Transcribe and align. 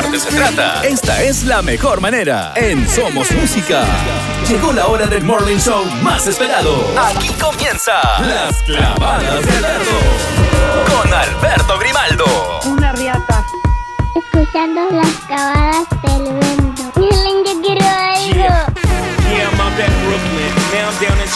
arte 0.00 0.18
se 0.18 0.30
trata, 0.30 0.82
esta 0.84 1.22
es 1.22 1.44
la 1.44 1.60
mejor 1.60 2.00
manera. 2.00 2.52
En 2.56 2.88
Somos 2.88 3.30
Música. 3.32 3.84
Llegó 4.48 4.72
la 4.72 4.86
hora 4.86 5.06
del 5.06 5.22
morning 5.24 5.58
show 5.58 5.84
más 6.02 6.26
esperado. 6.26 6.86
Aquí 6.98 7.28
comienza 7.34 7.92
Las 8.20 8.62
Clavadas 8.62 9.44
de 9.44 9.56
Alberto. 9.58 9.90
Con 10.90 11.12
Alberto 11.12 11.78
Grimaldo. 11.78 12.60
Una 12.64 12.92
riata. 12.92 13.44
Escuchando 14.16 14.88
las 14.90 15.12
clavadas 15.26 15.86
del 16.02 16.49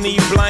me 0.00 0.16
blind 0.30 0.49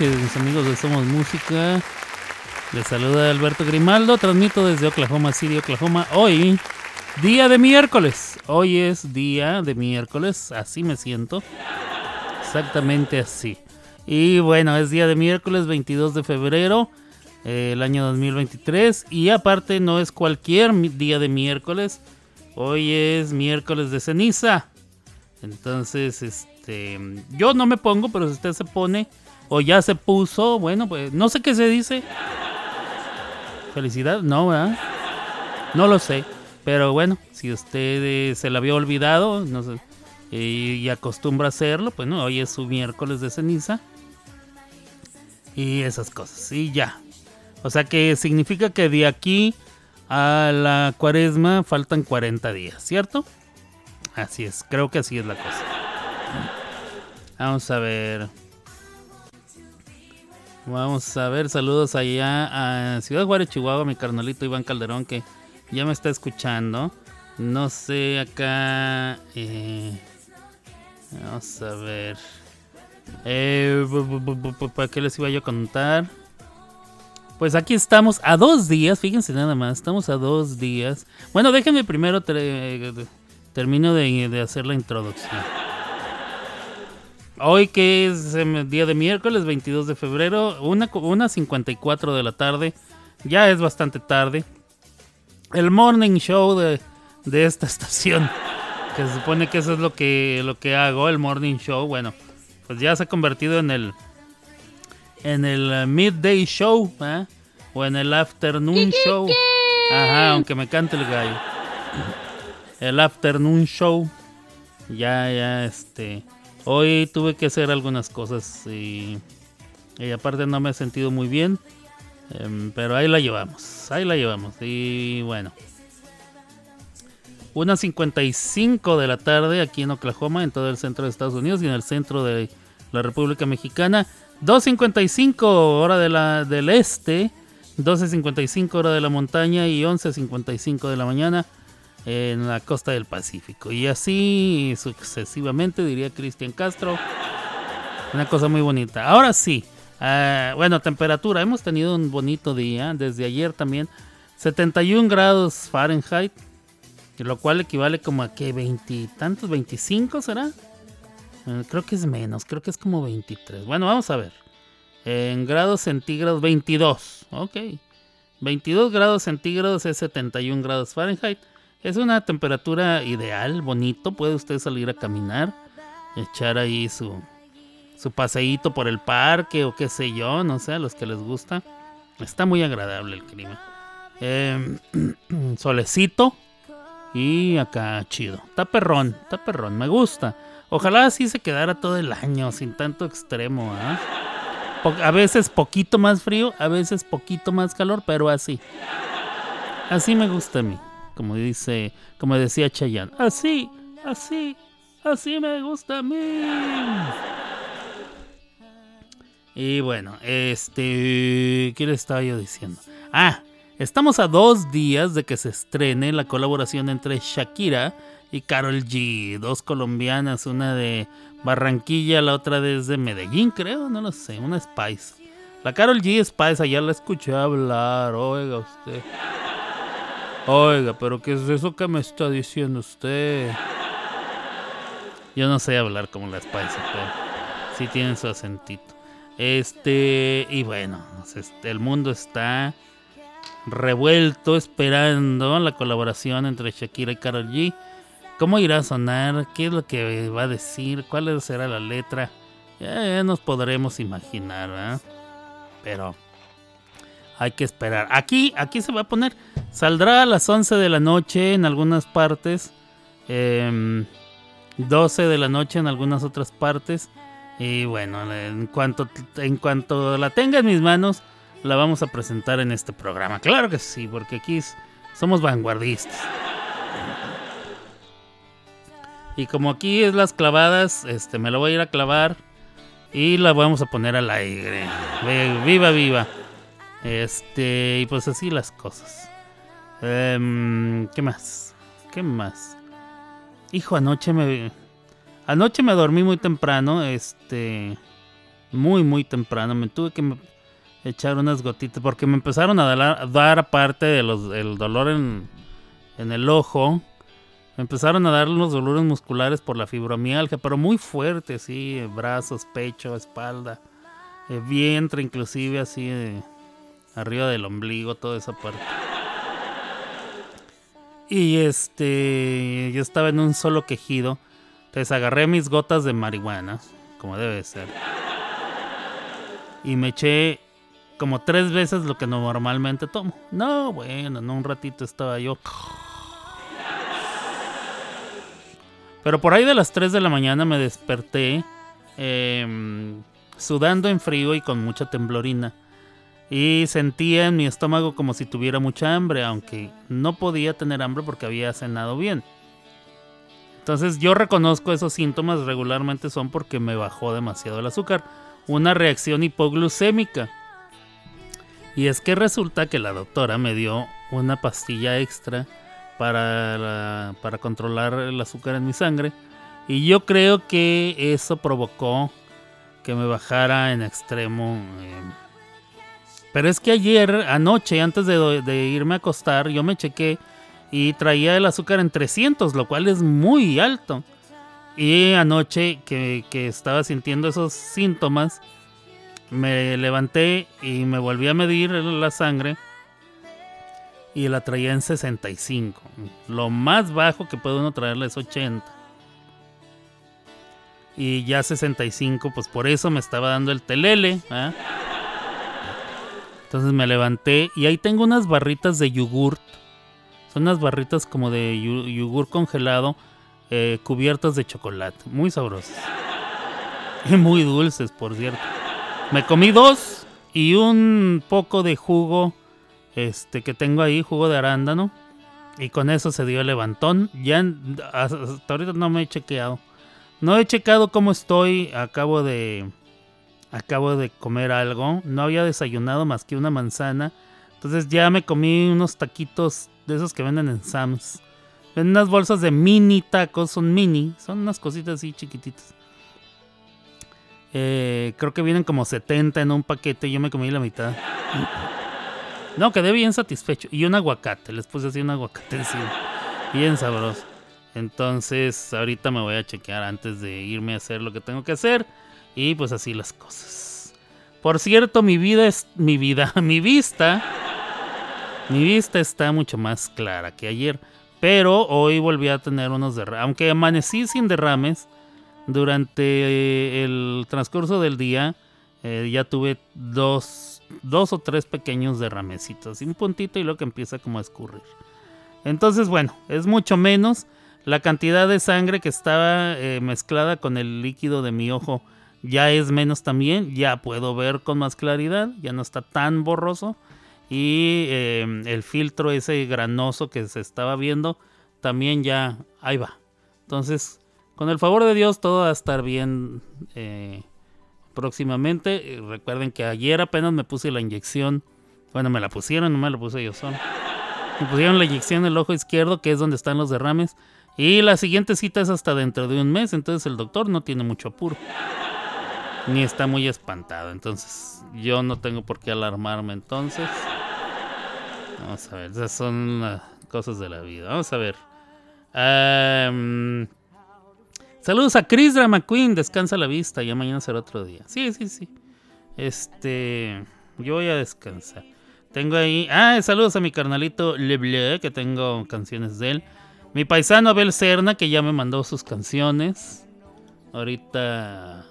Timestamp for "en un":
323.28-323.54, 334.40-334.64, 449.60-449.82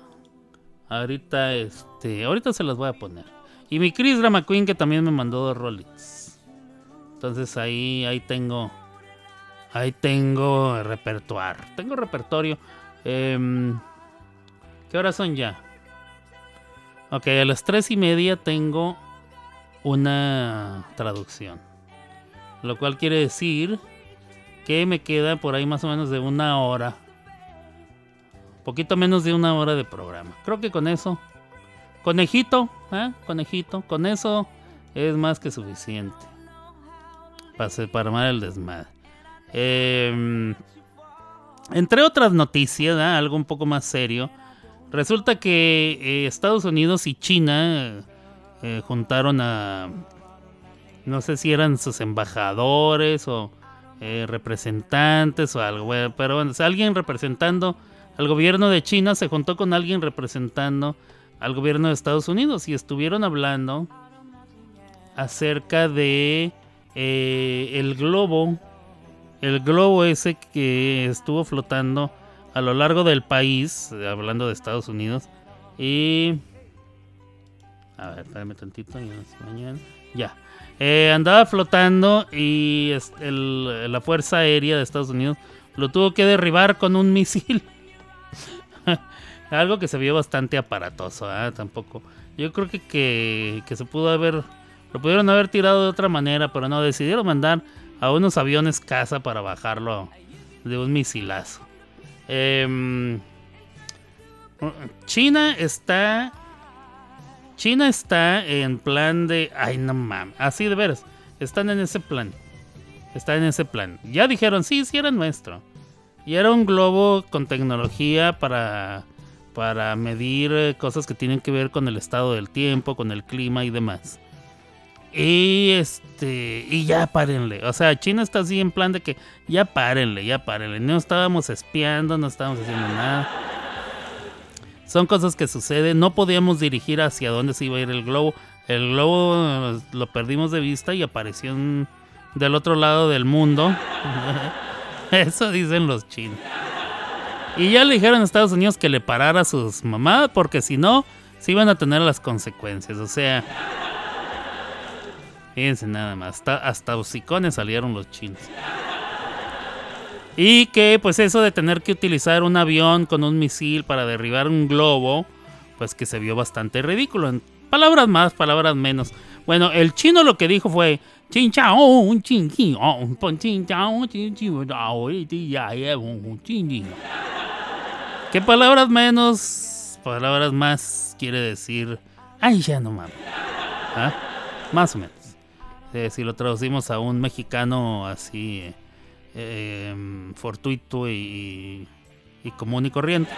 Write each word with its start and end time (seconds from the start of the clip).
ahorita, 0.89 1.53
este, 1.53 2.25
ahorita 2.25 2.51
se 2.53 2.63
las 2.63 2.75
voy 2.75 2.89
a 2.89 2.93
poner. 2.93 3.25
Y 3.69 3.79
mi 3.79 3.91
Chris 3.91 4.17
Drama 4.17 4.45
Queen, 4.45 4.65
que 4.65 4.75
también 4.75 5.03
me 5.03 5.11
mandó 5.11 5.45
dos 5.45 5.55
rollings. 5.55 6.39
Entonces 7.13 7.55
ahí, 7.57 8.05
ahí 8.05 8.19
tengo, 8.19 8.71
ahí 9.73 9.91
tengo 9.91 10.81
repertorio. 10.81 11.55
Tengo 11.75 11.95
repertorio. 11.95 12.57
Em, 13.03 13.79
¿Qué 14.89 14.97
horas 14.97 15.15
son 15.15 15.35
ya? 15.35 15.61
Ok, 17.11 17.27
a 17.27 17.45
las 17.45 17.63
tres 17.63 17.91
y 17.91 17.97
media 17.97 18.35
tengo 18.37 18.97
una 19.83 20.85
traducción. 20.95 21.59
Lo 22.63 22.77
cual 22.77 22.97
quiere 22.97 23.17
decir 23.17 23.79
que 24.65 24.85
me 24.85 24.99
queda 25.01 25.35
por 25.37 25.55
ahí 25.55 25.65
más 25.65 25.83
o 25.83 25.87
menos 25.87 26.09
de 26.09 26.19
una 26.19 26.59
hora. 26.59 26.95
Poquito 28.63 28.97
menos 28.97 29.23
de 29.23 29.33
una 29.33 29.55
hora 29.55 29.75
de 29.75 29.83
programa. 29.83 30.31
Creo 30.45 30.59
que 30.59 30.71
con 30.71 30.87
eso. 30.87 31.17
Conejito, 32.03 32.69
¿eh? 32.91 33.11
Conejito. 33.25 33.81
Con 33.81 34.05
eso 34.05 34.47
es 34.95 35.15
más 35.15 35.39
que 35.39 35.51
suficiente. 35.51 36.15
Para, 37.57 37.69
para 37.91 38.09
armar 38.09 38.27
el 38.27 38.39
desmadre. 38.39 38.87
Em, 39.53 40.55
Entre 41.71 42.01
otras 42.01 42.31
noticias, 42.31 42.97
¿ah? 42.97 43.17
algo 43.17 43.35
un 43.35 43.45
poco 43.45 43.65
más 43.65 43.85
serio, 43.85 44.29
resulta 44.91 45.39
que 45.39 45.99
eh, 46.01 46.27
Estados 46.27 46.65
Unidos 46.65 47.07
y 47.07 47.13
China 47.15 48.03
eh, 48.61 48.81
juntaron 48.85 49.39
a, 49.41 49.89
no 51.05 51.21
sé 51.21 51.37
si 51.37 51.51
eran 51.51 51.77
sus 51.77 52.01
embajadores 52.01 53.27
o 53.27 53.51
eh, 54.01 54.25
representantes 54.27 55.55
o 55.55 55.61
algo, 55.61 55.89
pero 56.15 56.35
bueno, 56.35 56.53
alguien 56.59 56.95
representando 56.95 57.75
al 58.19 58.27
gobierno 58.27 58.69
de 58.69 58.83
China 58.83 59.15
se 59.15 59.29
juntó 59.29 59.55
con 59.55 59.71
alguien 59.73 60.01
representando 60.01 60.97
al 61.39 61.53
gobierno 61.53 61.87
de 61.87 61.93
Estados 61.93 62.27
Unidos 62.27 62.67
y 62.67 62.73
estuvieron 62.73 63.23
hablando 63.23 63.87
acerca 65.15 65.87
de 65.87 66.51
eh, 66.95 67.71
el 67.75 67.95
globo, 67.95 68.57
el 69.41 69.61
globo 69.61 70.03
ese 70.03 70.35
que 70.51 71.05
estuvo 71.05 71.45
flotando 71.45 72.11
a 72.53 72.59
lo 72.59 72.73
largo 72.73 73.05
del 73.05 73.23
país, 73.23 73.93
hablando 73.93 74.47
de 74.47 74.53
Estados 74.53 74.89
Unidos, 74.89 75.29
y... 75.77 76.39
A 77.97 78.09
ver, 78.09 78.19
espérame 78.25 78.53
tantito, 78.55 78.99
ya, 78.99 79.75
ya. 80.13 80.35
Eh, 80.77 81.09
andaba 81.15 81.45
flotando 81.45 82.25
y 82.33 82.91
el- 83.21 83.89
la 83.91 84.01
Fuerza 84.01 84.39
Aérea 84.39 84.75
de 84.75 84.83
Estados 84.83 85.09
Unidos 85.09 85.37
lo 85.77 85.87
tuvo 85.87 86.13
que 86.13 86.25
derribar 86.25 86.77
con 86.77 86.97
un 86.97 87.13
misil. 87.13 87.63
Algo 89.51 89.79
que 89.79 89.87
se 89.87 89.97
vio 89.97 90.13
bastante 90.13 90.57
aparatoso, 90.57 91.29
¿ah? 91.29 91.51
Tampoco. 91.55 92.01
Yo 92.37 92.53
creo 92.53 92.69
que, 92.69 92.79
que, 92.79 93.63
que 93.67 93.75
se 93.75 93.85
pudo 93.85 94.09
haber. 94.09 94.43
Lo 94.93 95.01
pudieron 95.01 95.29
haber 95.29 95.47
tirado 95.47 95.83
de 95.83 95.89
otra 95.89 96.09
manera, 96.09 96.53
pero 96.53 96.69
no. 96.69 96.81
Decidieron 96.81 97.25
mandar 97.25 97.61
a 97.99 98.11
unos 98.11 98.37
aviones 98.37 98.79
caza 98.79 99.19
para 99.21 99.41
bajarlo 99.41 100.09
de 100.63 100.77
un 100.77 100.93
misilazo. 100.93 101.61
Em, 102.27 103.19
China 105.05 105.55
está. 105.57 106.31
China 107.55 107.89
está 107.89 108.45
en 108.45 108.77
plan 108.77 109.27
de. 109.27 109.51
Ay, 109.55 109.77
no 109.77 109.93
mames. 109.93 110.35
Así 110.37 110.65
de 110.65 110.75
veras. 110.75 111.05
Están 111.39 111.69
en 111.69 111.79
ese 111.79 111.99
plan. 111.99 112.31
Están 113.15 113.37
en 113.37 113.45
ese 113.45 113.65
plan. 113.65 113.99
Ya 114.03 114.27
dijeron, 114.27 114.63
sí, 114.63 114.85
sí 114.85 114.97
era 114.97 115.11
nuestro. 115.11 115.61
Y 116.25 116.35
era 116.35 116.51
un 116.51 116.65
globo 116.65 117.25
con 117.29 117.47
tecnología 117.47 118.37
para, 118.37 119.03
para 119.59 119.93
medir 119.97 120.53
eh, 120.53 120.75
cosas 120.77 121.05
que 121.05 121.13
tienen 121.13 121.41
que 121.41 121.51
ver 121.51 121.69
con 121.69 121.85
el 121.89 121.97
estado 121.97 122.33
del 122.33 122.49
tiempo, 122.49 122.95
con 122.95 123.11
el 123.11 123.25
clima 123.25 123.65
y 123.65 123.69
demás. 123.69 124.17
Y 125.11 125.71
este, 125.71 126.65
y 126.69 126.85
ya 126.85 127.07
párenle. 127.07 127.65
O 127.65 127.73
sea, 127.73 127.99
China 127.99 128.23
está 128.23 128.39
así 128.39 128.61
en 128.61 128.71
plan 128.71 128.93
de 128.93 129.01
que 129.01 129.17
ya 129.49 129.65
párenle, 129.65 130.23
ya 130.23 130.45
párenle. 130.45 130.79
No 130.79 130.95
estábamos 130.95 131.49
espiando, 131.49 132.17
no 132.17 132.27
estábamos 132.27 132.61
haciendo 132.61 132.87
nada. 132.87 133.29
Son 134.85 135.05
cosas 135.05 135.35
que 135.35 135.45
suceden. 135.45 135.99
No 135.99 136.15
podíamos 136.15 136.61
dirigir 136.61 137.01
hacia 137.01 137.29
dónde 137.29 137.53
se 137.53 137.65
iba 137.65 137.79
a 137.79 137.81
ir 137.81 137.89
el 137.89 138.05
globo. 138.05 138.33
El 138.69 138.91
globo 138.91 139.35
eh, 139.35 139.79
lo 139.91 140.07
perdimos 140.07 140.51
de 140.51 140.61
vista 140.61 140.93
y 140.93 141.03
apareció 141.03 141.53
del 142.33 142.55
otro 142.55 142.75
lado 142.75 143.09
del 143.09 143.25
mundo. 143.25 143.75
Eso 145.11 145.51
dicen 145.51 145.85
los 145.85 146.07
chinos. 146.07 146.39
Y 147.59 147.71
ya 147.71 147.83
le 147.83 147.95
dijeron 147.95 148.21
a 148.21 148.23
Estados 148.23 148.53
Unidos 148.53 148.77
que 148.77 148.87
le 148.87 149.01
parara 149.01 149.41
a 149.41 149.45
sus 149.45 149.83
mamadas 149.83 150.29
porque 150.33 150.61
si 150.61 150.77
no, 150.77 151.03
se 151.39 151.51
iban 151.51 151.67
a 151.67 151.75
tener 151.75 152.01
las 152.01 152.21
consecuencias. 152.21 152.97
O 152.99 153.05
sea, 153.05 153.43
fíjense 155.55 155.85
nada 155.85 156.15
más. 156.15 156.37
Hasta, 156.37 156.55
hasta 156.55 156.95
hocicones 156.95 157.55
salieron 157.55 157.93
los 157.93 158.09
chinos. 158.09 158.39
Y 160.37 160.67
que 160.67 160.99
pues 161.01 161.19
eso 161.19 161.41
de 161.41 161.51
tener 161.51 161.81
que 161.81 161.91
utilizar 161.91 162.43
un 162.43 162.55
avión 162.55 163.05
con 163.05 163.25
un 163.25 163.37
misil 163.37 163.83
para 163.83 164.05
derribar 164.05 164.47
un 164.47 164.69
globo, 164.69 165.25
pues 165.77 165.93
que 165.95 166.05
se 166.05 166.17
vio 166.17 166.37
bastante 166.37 166.81
ridículo. 166.81 167.41
Palabras 167.69 168.07
más, 168.07 168.33
palabras 168.33 168.73
menos. 168.73 169.11
Bueno, 169.45 169.73
el 169.73 169.93
chino 169.93 170.23
lo 170.23 170.37
que 170.37 170.47
dijo 170.47 170.69
fue... 170.69 171.01
"Chin 171.29 171.51
chao, 171.51 171.77
un 171.77 172.21
chin 172.21 172.49
chin, 172.49 172.75
oh, 172.79 172.97
un 173.01 173.15
pon 173.15 173.37
chin 173.37 173.65
chao, 173.65 174.05
chin 174.07 174.33
chin, 174.33 174.67
oh, 174.71 175.09
y 175.11 175.25
ti 175.25 175.47
ya, 175.49 175.73
ya, 175.75 175.97
un 175.97 176.25
un 176.25 176.41
chin 176.41 176.67
chin". 176.67 176.87
¿Qué 178.31 178.41
palabras 178.41 178.89
menos, 178.89 179.99
palabras 180.03 180.51
más 180.53 181.15
quiere 181.19 181.39
decir? 181.39 181.99
Ay, 182.39 182.61
ya 182.61 182.79
no 182.79 182.91
mames. 182.91 183.13
¿Ah? 183.95 184.13
Más 184.71 184.95
o 184.95 184.99
menos. 184.99 185.13
Eh, 185.93 186.09
si 186.11 186.23
lo 186.23 186.35
traducimos 186.35 186.91
a 186.91 186.99
un 186.99 187.19
mexicano 187.19 188.07
así 188.07 188.73
eh, 189.35 190.31
fortuito 190.35 191.09
y, 191.09 191.87
y 192.43 192.51
común 192.51 192.85
y 192.85 192.91
corriente, 192.91 193.31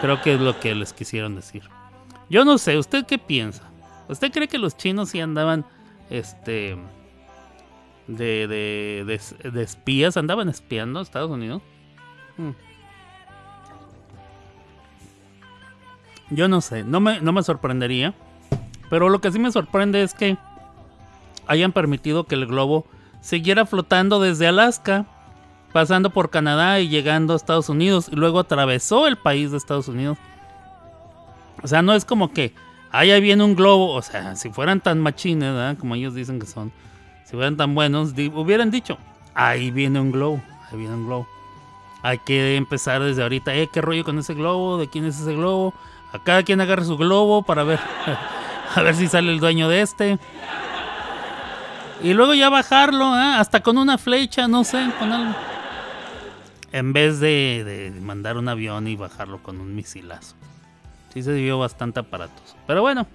creo 0.00 0.20
que 0.22 0.34
es 0.34 0.40
lo 0.40 0.58
que 0.58 0.74
les 0.74 0.92
quisieron 0.92 1.36
decir. 1.36 1.62
Yo 2.28 2.44
no 2.44 2.58
sé, 2.58 2.78
¿usted 2.78 3.06
qué 3.06 3.18
piensa? 3.18 3.62
¿Usted 4.08 4.32
cree 4.32 4.48
que 4.48 4.58
los 4.58 4.76
chinos 4.76 5.10
sí 5.10 5.20
andaban 5.20 5.64
este 6.10 6.76
de, 8.06 8.46
de, 8.48 9.04
de- 9.42 9.50
de 9.50 9.62
espías? 9.62 10.16
¿Andaban 10.16 10.48
espiando 10.48 10.98
a 10.98 11.02
Estados 11.02 11.30
Unidos? 11.30 11.62
Hmm. 12.36 12.50
Yo 16.30 16.48
no 16.48 16.60
sé, 16.60 16.84
no 16.84 17.00
me, 17.00 17.20
no 17.20 17.32
me 17.32 17.42
sorprendería. 17.42 18.14
Pero 18.88 19.08
lo 19.08 19.20
que 19.20 19.30
sí 19.32 19.38
me 19.38 19.52
sorprende 19.52 20.02
es 20.02 20.14
que 20.14 20.36
hayan 21.46 21.72
permitido 21.72 22.24
que 22.24 22.34
el 22.36 22.46
globo 22.46 22.86
siguiera 23.20 23.66
flotando 23.66 24.20
desde 24.20 24.46
Alaska, 24.46 25.06
pasando 25.72 26.10
por 26.10 26.30
Canadá 26.30 26.80
y 26.80 26.88
llegando 26.88 27.32
a 27.32 27.36
Estados 27.36 27.68
Unidos, 27.68 28.08
y 28.12 28.16
luego 28.16 28.38
atravesó 28.40 29.06
el 29.06 29.16
país 29.16 29.50
de 29.50 29.56
Estados 29.56 29.88
Unidos. 29.88 30.18
O 31.62 31.68
sea, 31.68 31.82
no 31.82 31.94
es 31.94 32.04
como 32.04 32.32
que 32.32 32.54
ahí 32.90 33.20
viene 33.20 33.44
un 33.44 33.54
globo, 33.54 33.92
o 33.92 34.02
sea, 34.02 34.34
si 34.36 34.50
fueran 34.50 34.80
tan 34.80 35.00
machines, 35.00 35.52
¿verdad? 35.52 35.76
como 35.78 35.94
ellos 35.94 36.14
dicen 36.14 36.40
que 36.40 36.46
son, 36.46 36.72
si 37.30 37.36
fueran 37.36 37.56
tan 37.56 37.76
buenos, 37.76 38.12
hubieran 38.34 38.72
dicho, 38.72 38.98
ahí 39.34 39.70
viene 39.70 40.00
un 40.00 40.10
globo, 40.10 40.42
ahí 40.68 40.78
viene 40.78 40.94
un 40.94 41.06
globo. 41.06 41.28
Hay 42.02 42.18
que 42.18 42.56
empezar 42.56 43.00
desde 43.00 43.22
ahorita, 43.22 43.54
eh, 43.54 43.68
qué 43.72 43.80
rollo 43.80 44.02
con 44.02 44.18
ese 44.18 44.34
globo, 44.34 44.78
de 44.78 44.88
quién 44.88 45.04
es 45.04 45.20
ese 45.20 45.34
globo. 45.34 45.72
A 46.12 46.18
cada 46.18 46.42
quien 46.42 46.60
agarre 46.60 46.84
su 46.84 46.96
globo 46.96 47.44
para 47.44 47.62
ver, 47.62 47.78
a 48.74 48.82
ver 48.82 48.96
si 48.96 49.06
sale 49.06 49.30
el 49.30 49.38
dueño 49.38 49.68
de 49.68 49.80
este. 49.80 50.18
Y 52.02 52.14
luego 52.14 52.34
ya 52.34 52.50
bajarlo, 52.50 53.04
¿ah? 53.04 53.38
hasta 53.38 53.60
con 53.60 53.78
una 53.78 53.96
flecha, 53.96 54.48
no 54.48 54.64
sé, 54.64 54.90
con 54.98 55.12
algo. 55.12 55.38
En 56.72 56.92
vez 56.92 57.20
de, 57.20 57.92
de 57.92 58.00
mandar 58.00 58.38
un 58.38 58.48
avión 58.48 58.88
y 58.88 58.96
bajarlo 58.96 59.40
con 59.40 59.60
un 59.60 59.72
misilazo. 59.76 60.34
Sí 61.14 61.22
se 61.22 61.32
vio 61.34 61.60
bastante 61.60 62.00
aparatos. 62.00 62.56
Pero 62.66 62.80
bueno. 62.80 63.06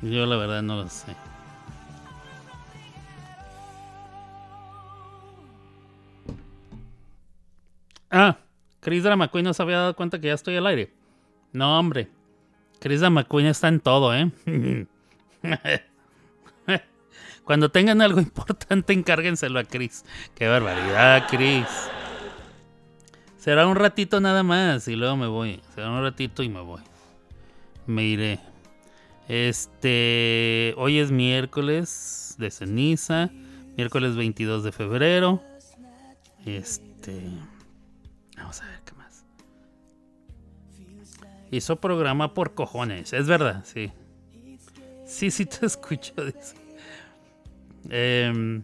Yo 0.00 0.24
la 0.24 0.36
verdad 0.36 0.62
no 0.62 0.76
lo 0.76 0.88
sé. 0.88 1.14
Ah, 8.18 8.38
Chris 8.80 9.02
Drama 9.02 9.28
Queen 9.30 9.44
no 9.44 9.52
se 9.52 9.62
había 9.62 9.76
dado 9.76 9.94
cuenta 9.94 10.18
que 10.18 10.28
ya 10.28 10.32
estoy 10.32 10.56
al 10.56 10.66
aire. 10.66 10.90
No, 11.52 11.78
hombre. 11.78 12.08
Chris 12.80 13.00
Drama 13.00 13.24
Queen 13.24 13.44
está 13.44 13.68
en 13.68 13.80
todo, 13.80 14.14
¿eh? 14.14 14.30
Cuando 17.44 17.70
tengan 17.70 18.00
algo 18.00 18.18
importante, 18.18 18.94
encárguenselo 18.94 19.58
a 19.58 19.64
Chris. 19.64 20.06
Qué 20.34 20.48
barbaridad, 20.48 21.26
Chris. 21.28 21.66
Será 23.36 23.66
un 23.66 23.76
ratito 23.76 24.18
nada 24.18 24.42
más 24.42 24.88
y 24.88 24.96
luego 24.96 25.16
me 25.16 25.26
voy. 25.26 25.60
Será 25.74 25.90
un 25.90 26.00
ratito 26.00 26.42
y 26.42 26.48
me 26.48 26.60
voy. 26.60 26.80
Me 27.86 28.04
iré. 28.04 28.40
Este. 29.28 30.72
Hoy 30.78 31.00
es 31.00 31.10
miércoles 31.10 32.34
de 32.38 32.50
ceniza. 32.50 33.30
Miércoles 33.76 34.16
22 34.16 34.64
de 34.64 34.72
febrero. 34.72 35.42
Este. 36.46 37.30
Vamos 38.36 38.60
a 38.62 38.66
ver 38.66 38.80
qué 38.84 38.94
más. 38.94 39.24
Hizo 41.50 41.76
programa 41.76 42.34
por 42.34 42.54
cojones. 42.54 43.12
Es 43.12 43.26
verdad, 43.26 43.64
sí. 43.64 43.92
Sí, 45.04 45.30
sí 45.30 45.46
te 45.46 45.66
escucho. 45.66 46.12
Em, 47.88 48.62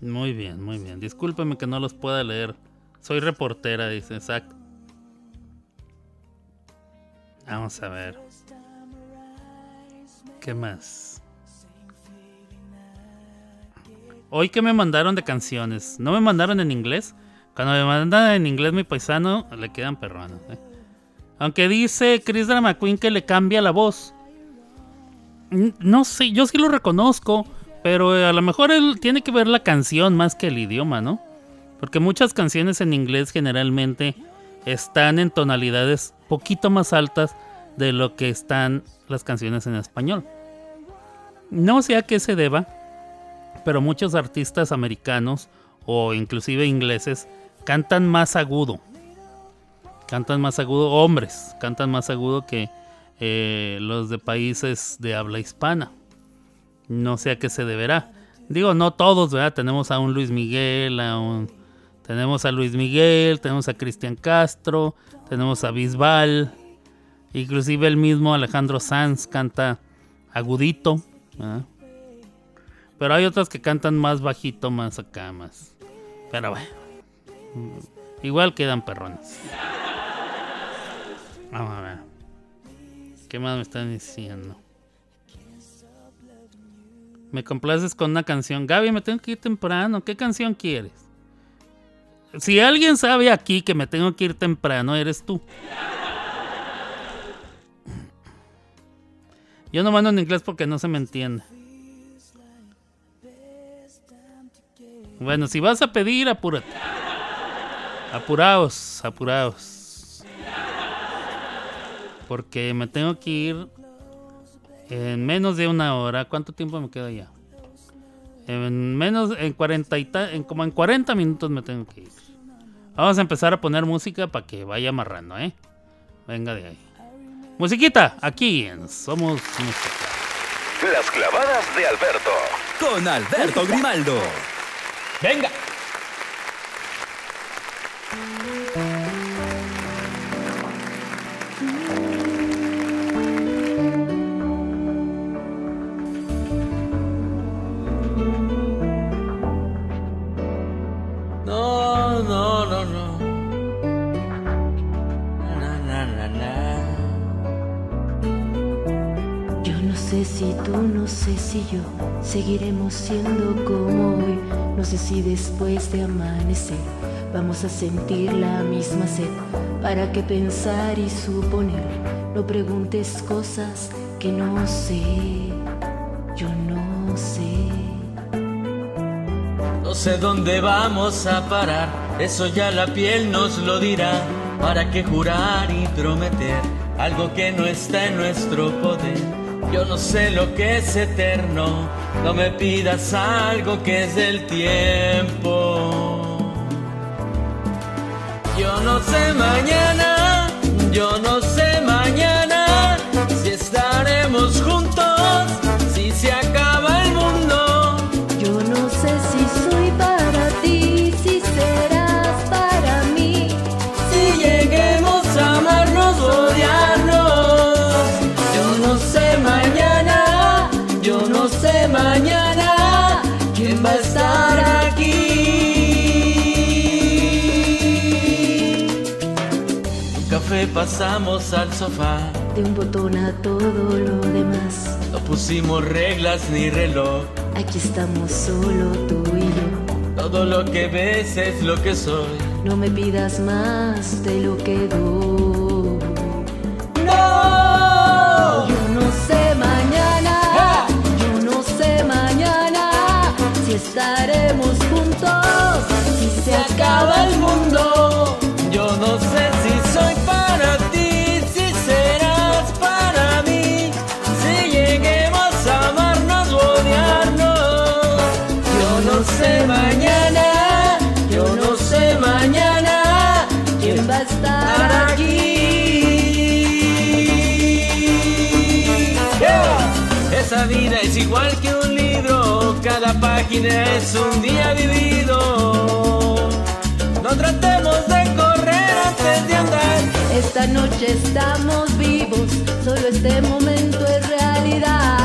muy 0.00 0.32
bien, 0.32 0.62
muy 0.62 0.78
bien. 0.78 1.00
Discúlpeme 1.00 1.56
que 1.56 1.66
no 1.66 1.80
los 1.80 1.94
pueda 1.94 2.22
leer. 2.22 2.54
Soy 3.00 3.20
reportera, 3.20 3.88
dice, 3.88 4.14
exacto. 4.14 4.54
Vamos 7.46 7.82
a 7.82 7.88
ver. 7.88 8.18
¿Qué 10.40 10.54
más? 10.54 11.22
Hoy 14.30 14.48
que 14.48 14.62
me 14.62 14.72
mandaron 14.72 15.14
de 15.14 15.22
canciones. 15.22 15.98
¿No 15.98 16.12
me 16.12 16.20
mandaron 16.20 16.60
en 16.60 16.70
inglés? 16.70 17.14
Cuando 17.54 17.72
me 17.74 17.84
mandan 17.84 18.32
en 18.32 18.46
inglés 18.46 18.72
mi 18.72 18.82
paisano, 18.82 19.46
le 19.56 19.70
quedan 19.70 19.96
perrones. 19.96 20.40
¿eh? 20.50 20.58
Aunque 21.38 21.68
dice 21.68 22.22
Chris 22.24 22.48
Drama 22.48 22.74
Queen 22.74 22.98
que 22.98 23.10
le 23.10 23.24
cambia 23.24 23.62
la 23.62 23.70
voz. 23.70 24.12
No 25.50 26.04
sé, 26.04 26.32
yo 26.32 26.46
sí 26.46 26.58
lo 26.58 26.68
reconozco, 26.68 27.46
pero 27.82 28.16
eh, 28.16 28.24
a 28.24 28.32
lo 28.32 28.42
mejor 28.42 28.72
él 28.72 28.98
tiene 29.00 29.22
que 29.22 29.30
ver 29.30 29.46
la 29.46 29.62
canción 29.62 30.16
más 30.16 30.34
que 30.34 30.48
el 30.48 30.58
idioma, 30.58 31.00
¿no? 31.00 31.20
Porque 31.78 32.00
muchas 32.00 32.34
canciones 32.34 32.80
en 32.80 32.92
inglés 32.92 33.30
generalmente 33.30 34.16
están 34.64 35.18
en 35.18 35.30
tonalidades 35.30 36.14
poquito 36.28 36.70
más 36.70 36.92
altas 36.92 37.36
de 37.76 37.92
lo 37.92 38.16
que 38.16 38.30
están 38.30 38.82
las 39.08 39.22
canciones 39.22 39.66
en 39.66 39.76
español. 39.76 40.24
No 41.50 41.82
sé 41.82 41.96
a 41.96 42.02
qué 42.02 42.18
se 42.18 42.34
deba, 42.34 42.66
pero 43.64 43.80
muchos 43.80 44.14
artistas 44.14 44.72
americanos 44.72 45.48
o 45.86 46.14
inclusive 46.14 46.66
ingleses 46.66 47.28
cantan 47.64 48.06
más 48.06 48.36
agudo. 48.36 48.80
Cantan 50.06 50.40
más 50.40 50.58
agudo, 50.58 50.90
hombres, 50.90 51.56
cantan 51.60 51.90
más 51.90 52.10
agudo 52.10 52.46
que 52.46 52.68
eh, 53.20 53.78
los 53.80 54.10
de 54.10 54.18
países 54.18 54.96
de 55.00 55.14
habla 55.14 55.38
hispana. 55.38 55.90
No 56.88 57.16
sé 57.16 57.30
a 57.30 57.38
qué 57.38 57.48
se 57.48 57.64
deberá. 57.64 58.12
Digo, 58.48 58.74
no 58.74 58.92
todos, 58.92 59.32
¿verdad? 59.32 59.54
Tenemos 59.54 59.90
a 59.90 59.98
un 59.98 60.12
Luis 60.12 60.30
Miguel, 60.30 61.00
a 61.00 61.18
un... 61.18 61.50
Tenemos 62.06 62.44
a 62.44 62.52
Luis 62.52 62.74
Miguel, 62.74 63.40
tenemos 63.40 63.66
a 63.68 63.74
Cristian 63.74 64.14
Castro, 64.14 64.94
tenemos 65.30 65.64
a 65.64 65.70
Bisbal, 65.70 66.52
inclusive 67.32 67.86
el 67.86 67.96
mismo 67.96 68.34
Alejandro 68.34 68.78
Sanz 68.78 69.26
canta 69.26 69.78
agudito. 70.30 71.00
Pero 72.98 73.14
hay 73.14 73.24
otros 73.24 73.48
que 73.48 73.62
cantan 73.62 73.96
más 73.96 74.20
bajito, 74.20 74.70
más 74.70 74.98
acá, 74.98 75.32
más. 75.32 75.74
Pero 76.30 76.50
bueno. 76.50 76.83
Igual 78.22 78.54
quedan 78.54 78.84
perrones. 78.84 79.40
Vamos 81.50 81.70
a 81.70 81.80
ver. 81.80 81.98
¿Qué 83.28 83.38
más 83.38 83.56
me 83.56 83.62
están 83.62 83.92
diciendo? 83.92 84.56
Me 87.32 87.42
complaces 87.42 87.94
con 87.94 88.12
una 88.12 88.22
canción. 88.22 88.66
Gaby, 88.66 88.92
me 88.92 89.00
tengo 89.00 89.18
que 89.18 89.32
ir 89.32 89.40
temprano. 89.40 90.02
¿Qué 90.02 90.16
canción 90.16 90.54
quieres? 90.54 90.92
Si 92.38 92.58
alguien 92.60 92.96
sabe 92.96 93.30
aquí 93.30 93.62
que 93.62 93.74
me 93.74 93.86
tengo 93.86 94.14
que 94.16 94.24
ir 94.24 94.34
temprano, 94.34 94.96
eres 94.96 95.24
tú. 95.24 95.40
Yo 99.72 99.82
no 99.82 99.90
mando 99.90 100.10
en 100.10 100.18
inglés 100.20 100.42
porque 100.42 100.66
no 100.66 100.78
se 100.78 100.86
me 100.86 100.98
entiende. 100.98 101.42
Bueno, 105.18 105.46
si 105.46 105.60
vas 105.60 105.82
a 105.82 105.92
pedir, 105.92 106.28
apúrate. 106.28 106.66
Apuraos, 108.14 109.04
apuraos. 109.04 110.22
Porque 112.28 112.72
me 112.72 112.86
tengo 112.86 113.18
que 113.18 113.30
ir 113.30 113.68
en 114.88 115.26
menos 115.26 115.56
de 115.56 115.66
una 115.68 115.96
hora. 115.96 116.24
¿Cuánto 116.24 116.52
tiempo 116.52 116.80
me 116.80 116.90
queda 116.90 117.10
ya? 117.10 117.28
En 118.46 118.96
menos, 118.96 119.32
en 119.38 119.52
40 119.52 119.98
y 119.98 120.04
ta- 120.04 120.30
en 120.30 120.42
como 120.44 120.64
en 120.64 120.70
40 120.70 121.14
minutos 121.14 121.50
me 121.50 121.62
tengo 121.62 121.86
que 121.86 122.02
ir. 122.02 122.08
Vamos 122.94 123.18
a 123.18 123.20
empezar 123.20 123.52
a 123.52 123.60
poner 123.60 123.84
música 123.84 124.26
para 124.28 124.46
que 124.46 124.64
vaya 124.64 124.90
amarrando, 124.90 125.36
¿eh? 125.38 125.52
Venga 126.28 126.54
de 126.54 126.68
ahí. 126.68 126.78
Musiquita, 127.58 128.16
aquí 128.20 128.66
en 128.66 128.88
Somos 128.88 129.40
Música. 129.58 130.92
Las 130.92 131.10
clavadas 131.10 131.76
de 131.76 131.86
Alberto. 131.86 132.30
Con 132.78 133.08
Alberto 133.08 133.66
Grimaldo. 133.66 134.20
Venga. 135.22 135.48
Si 161.54 161.76
yo 161.76 161.82
seguiremos 162.20 162.92
siendo 162.92 163.64
como 163.64 164.16
hoy. 164.16 164.40
No 164.76 164.84
sé 164.84 164.98
si 164.98 165.22
después 165.22 165.92
de 165.92 166.02
amanecer 166.02 166.78
vamos 167.32 167.62
a 167.62 167.68
sentir 167.68 168.32
la 168.32 168.64
misma 168.64 169.06
sed. 169.06 169.28
¿Para 169.80 170.10
qué 170.10 170.24
pensar 170.24 170.98
y 170.98 171.08
suponer? 171.08 171.84
No 172.34 172.44
preguntes 172.44 173.22
cosas 173.28 173.90
que 174.18 174.32
no 174.32 174.66
sé. 174.66 175.00
Yo 176.34 176.48
no 176.66 177.16
sé. 177.16 177.68
No 179.84 179.94
sé 179.94 180.18
dónde 180.18 180.60
vamos 180.60 181.24
a 181.28 181.48
parar, 181.48 181.88
eso 182.18 182.48
ya 182.48 182.72
la 182.72 182.86
piel 182.88 183.30
nos 183.30 183.58
lo 183.58 183.78
dirá. 183.78 184.22
¿Para 184.60 184.90
qué 184.90 185.04
jurar 185.04 185.70
y 185.70 185.86
prometer 185.94 186.60
algo 186.98 187.32
que 187.32 187.52
no 187.52 187.64
está 187.64 188.06
en 188.06 188.16
nuestro 188.16 188.72
poder? 188.82 189.43
Yo 189.74 189.84
no 189.84 189.98
sé 189.98 190.30
lo 190.30 190.54
que 190.54 190.76
es 190.76 190.94
eterno, 190.94 191.88
no 192.22 192.32
me 192.32 192.52
pidas 192.52 193.12
algo 193.12 193.82
que 193.82 194.04
es 194.04 194.14
del 194.14 194.46
tiempo. 194.46 196.38
Yo 198.56 198.80
no 198.82 199.00
sé 199.00 199.34
mañana, 199.34 200.46
yo 200.92 201.18
no 201.18 201.40
sé 201.40 201.43
pasamos 230.84 231.54
al 231.54 231.72
sofá, 231.72 232.18
De 232.54 232.62
un 232.62 232.74
botón 232.74 233.16
a 233.16 233.32
todo 233.40 233.58
lo 234.06 234.16
demás. 234.36 234.98
no 235.12 235.18
pusimos 235.20 235.82
reglas 235.82 236.42
ni 236.50 236.68
reloj. 236.68 237.22
Aquí 237.56 237.78
estamos 237.78 238.30
solo 238.30 238.90
tú 239.08 239.22
y 239.34 239.46
yo. 239.56 240.22
Todo 240.22 240.44
lo 240.44 240.62
que 240.66 240.86
ves 240.88 241.38
es 241.38 241.62
lo 241.62 241.82
que 241.82 241.94
soy. 241.96 242.36
No 242.66 242.76
me 242.76 242.90
pidas 242.90 243.40
más 243.40 244.22
de 244.24 244.40
lo 244.42 244.58
que 244.58 244.76
doy. 244.88 245.98
No, 247.08 248.68
Yo 248.68 248.80
no 248.98 249.06
sé 249.26 249.54
mañana, 249.54 250.36
yo 251.22 251.32
no 251.50 251.62
sé 251.62 252.04
mañana 252.04 253.32
si 253.64 253.72
estaremos 253.72 254.74
juntos, 254.90 255.76
si 256.18 256.28
se 256.44 256.54
acaba 256.54 257.26
el 257.26 257.38
mundo. 257.38 258.38
Yo 258.70 258.86
no 258.98 259.18
sé 259.18 259.44
si 259.62 259.72
igual 281.24 281.50
que 281.60 281.74
un 281.74 281.94
libro, 281.94 282.76
cada 282.82 283.18
página 283.20 283.96
es 283.96 284.14
un 284.14 284.42
día 284.42 284.74
vivido. 284.74 286.50
No 287.22 287.30
tratemos 287.36 288.06
de 288.12 288.20
correr 288.40 288.94
antes 289.10 289.48
de 289.48 289.54
andar. 289.54 290.00
Esta 290.32 290.66
noche 290.66 291.12
estamos 291.12 291.96
vivos, 291.98 292.48
solo 292.84 293.08
este 293.08 293.40
momento 293.42 294.06
es 294.06 294.28
realidad. 294.28 295.23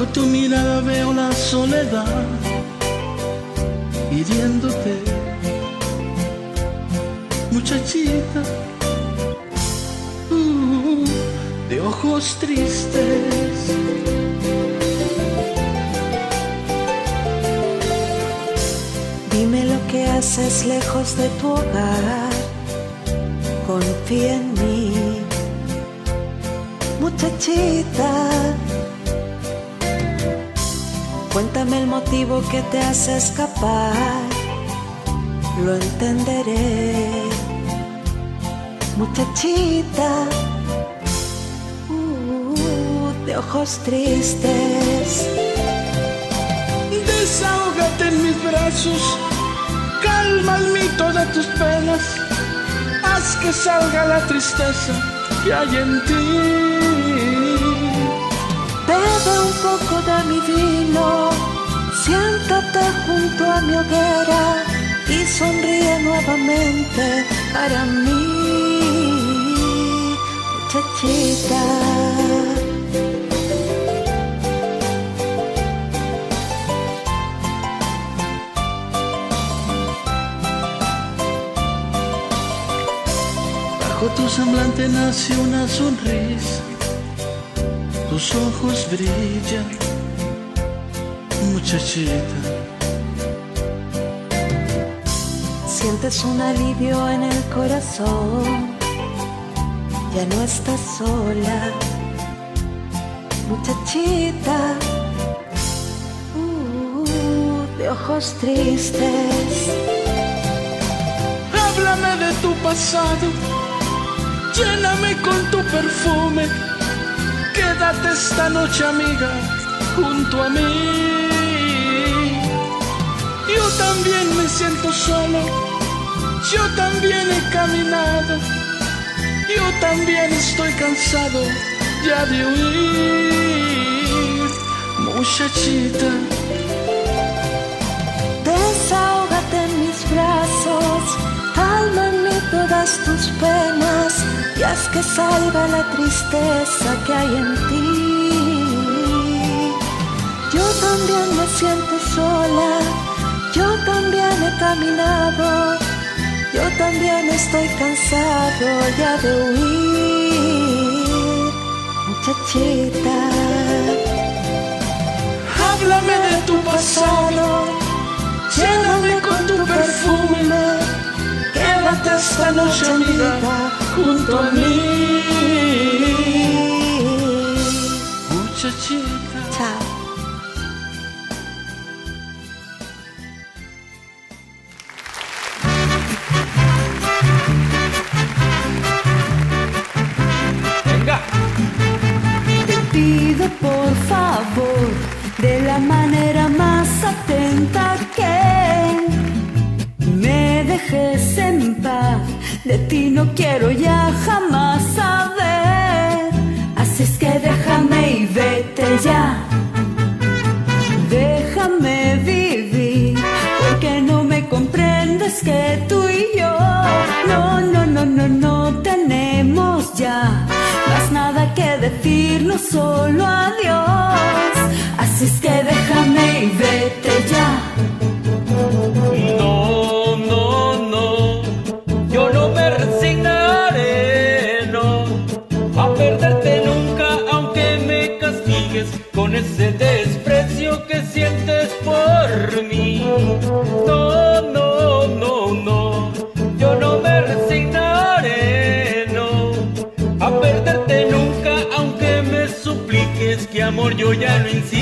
Bajo 0.00 0.12
tu 0.12 0.22
mirada 0.22 0.80
veo 0.80 1.12
la 1.12 1.30
soledad 1.30 2.24
hiriéndote 4.10 4.94
muchachita, 7.50 8.42
uh, 10.30 11.04
de 11.68 11.80
ojos 11.82 12.38
tristes. 12.40 13.58
Dime 19.30 19.66
lo 19.66 19.86
que 19.88 20.06
haces 20.06 20.64
lejos 20.64 21.14
de 21.18 21.28
tu 21.40 21.48
hogar. 21.52 22.32
Confía 23.66 24.36
en 24.36 24.54
mí, 24.54 24.94
muchachita. 27.00 28.69
Cuéntame 31.60 31.82
el 31.82 31.88
motivo 31.88 32.42
que 32.50 32.62
te 32.70 32.78
hace 32.78 33.18
escapar. 33.18 33.92
Lo 35.62 35.74
entenderé, 35.74 37.04
muchachita. 38.96 40.24
Uh, 41.90 43.26
de 43.26 43.36
ojos 43.36 43.78
tristes. 43.84 45.28
Desahógate 47.06 48.08
en 48.08 48.22
mis 48.22 48.42
brazos, 48.42 49.18
calma 50.02 50.56
en 50.56 50.72
mí 50.72 50.88
todas 50.96 51.30
tus 51.34 51.44
penas, 51.44 52.00
haz 53.04 53.36
que 53.36 53.52
salga 53.52 54.06
la 54.06 54.26
tristeza 54.28 54.94
que 55.44 55.52
hay 55.52 55.76
en 55.76 56.04
ti. 56.06 56.49
Bebe 59.24 59.38
un 59.38 59.52
poco 59.66 59.94
de 60.08 60.18
mi 60.28 60.40
vino, 60.40 61.30
siéntate 62.04 62.80
junto 63.06 63.44
a 63.44 63.60
mi 63.60 63.74
hoguera 63.74 64.64
y 65.08 65.26
sonríe 65.26 65.98
nuevamente 66.02 67.26
para 67.52 67.84
mí, 67.84 68.24
muchachita. 70.62 71.62
Bajo 83.80 84.06
tu 84.16 84.28
semblante 84.28 84.88
nace 84.88 85.36
una 85.36 85.68
sonrisa, 85.68 86.62
tus 88.20 88.34
ojos 88.34 88.86
brillan, 88.90 89.66
muchachita. 91.52 92.38
Sientes 95.66 96.22
un 96.24 96.38
alivio 96.38 97.08
en 97.08 97.22
el 97.22 97.42
corazón, 97.44 98.76
ya 100.14 100.26
no 100.26 100.42
estás 100.42 100.80
sola, 100.98 101.72
muchachita. 103.48 104.58
Uh, 106.36 107.78
de 107.78 107.88
ojos 107.88 108.34
tristes. 108.38 109.54
Háblame 111.62 112.26
de 112.26 112.32
tu 112.42 112.52
pasado, 112.56 113.26
lléname 114.54 115.16
con 115.22 115.50
tu 115.50 115.58
perfume. 115.70 116.69
Quédate 117.60 118.08
esta 118.08 118.48
noche, 118.48 118.82
amiga, 118.86 119.30
junto 119.94 120.42
a 120.42 120.48
mí. 120.48 120.72
Yo 123.54 123.64
también 123.84 124.26
me 124.38 124.48
siento 124.48 124.90
solo, 124.90 125.40
yo 126.52 126.62
también 126.74 127.26
he 127.36 127.42
caminado, 127.52 128.38
yo 129.54 129.64
también 129.78 130.32
estoy 130.32 130.72
cansado 130.72 131.40
ya 132.06 132.24
de 132.30 132.46
huir, 132.46 132.80
muchachita. 135.00 136.10
Desahógate 138.48 139.56
en 139.66 139.72
mis 139.80 140.00
brazos, 140.12 141.02
mí 141.54 142.40
todas 142.50 142.90
tus 143.04 143.22
penas 143.38 144.24
y 144.56 144.62
haz 144.62 144.88
que 144.88 145.02
salga 145.02 145.68
la 145.68 145.89
tristeza 146.00 146.90
que 147.04 147.12
hay 147.12 147.36
en 147.42 147.54
ti. 147.68 147.88
Yo 150.54 150.64
también 150.86 151.26
me 151.38 151.46
siento 151.58 151.94
sola, 152.14 152.72
yo 153.52 153.66
también 153.84 154.34
he 154.46 154.52
caminado, 154.58 155.78
yo 156.54 156.64
también 156.78 157.28
estoy 157.28 157.68
cansado 157.80 158.68
ya 158.98 159.12
de 159.22 159.30
huir, 159.44 160.72
muchachita. 162.08 163.18
Háblame 165.64 166.16
de 166.28 166.36
tu 166.48 166.56
pasado, 166.70 167.46
lléname 168.56 169.14
con 169.28 169.40
tu 169.48 169.56
perfume. 169.72 170.64
Quédate 171.54 172.10
esta 172.16 172.48
noche, 172.52 172.84
amiga, 172.90 173.32
junto 173.94 174.38
a 174.38 174.50
mí. 174.50 175.39
Chao. 178.60 178.68
Venga. 190.84 191.20
Te 192.66 192.76
pido 192.92 193.48
por 193.62 193.94
favor, 194.10 194.90
de 195.38 195.62
la 195.62 195.78
manera 195.78 196.48
más 196.48 196.86
atenta 197.02 197.96
que 198.14 198.36
me 200.04 200.64
dejes 200.64 201.38
en 201.38 201.76
paz. 201.76 202.20
De 202.64 202.76
ti 202.90 203.08
no 203.08 203.34
quiero 203.34 203.49
solo 222.70 223.39
currency 254.50 254.79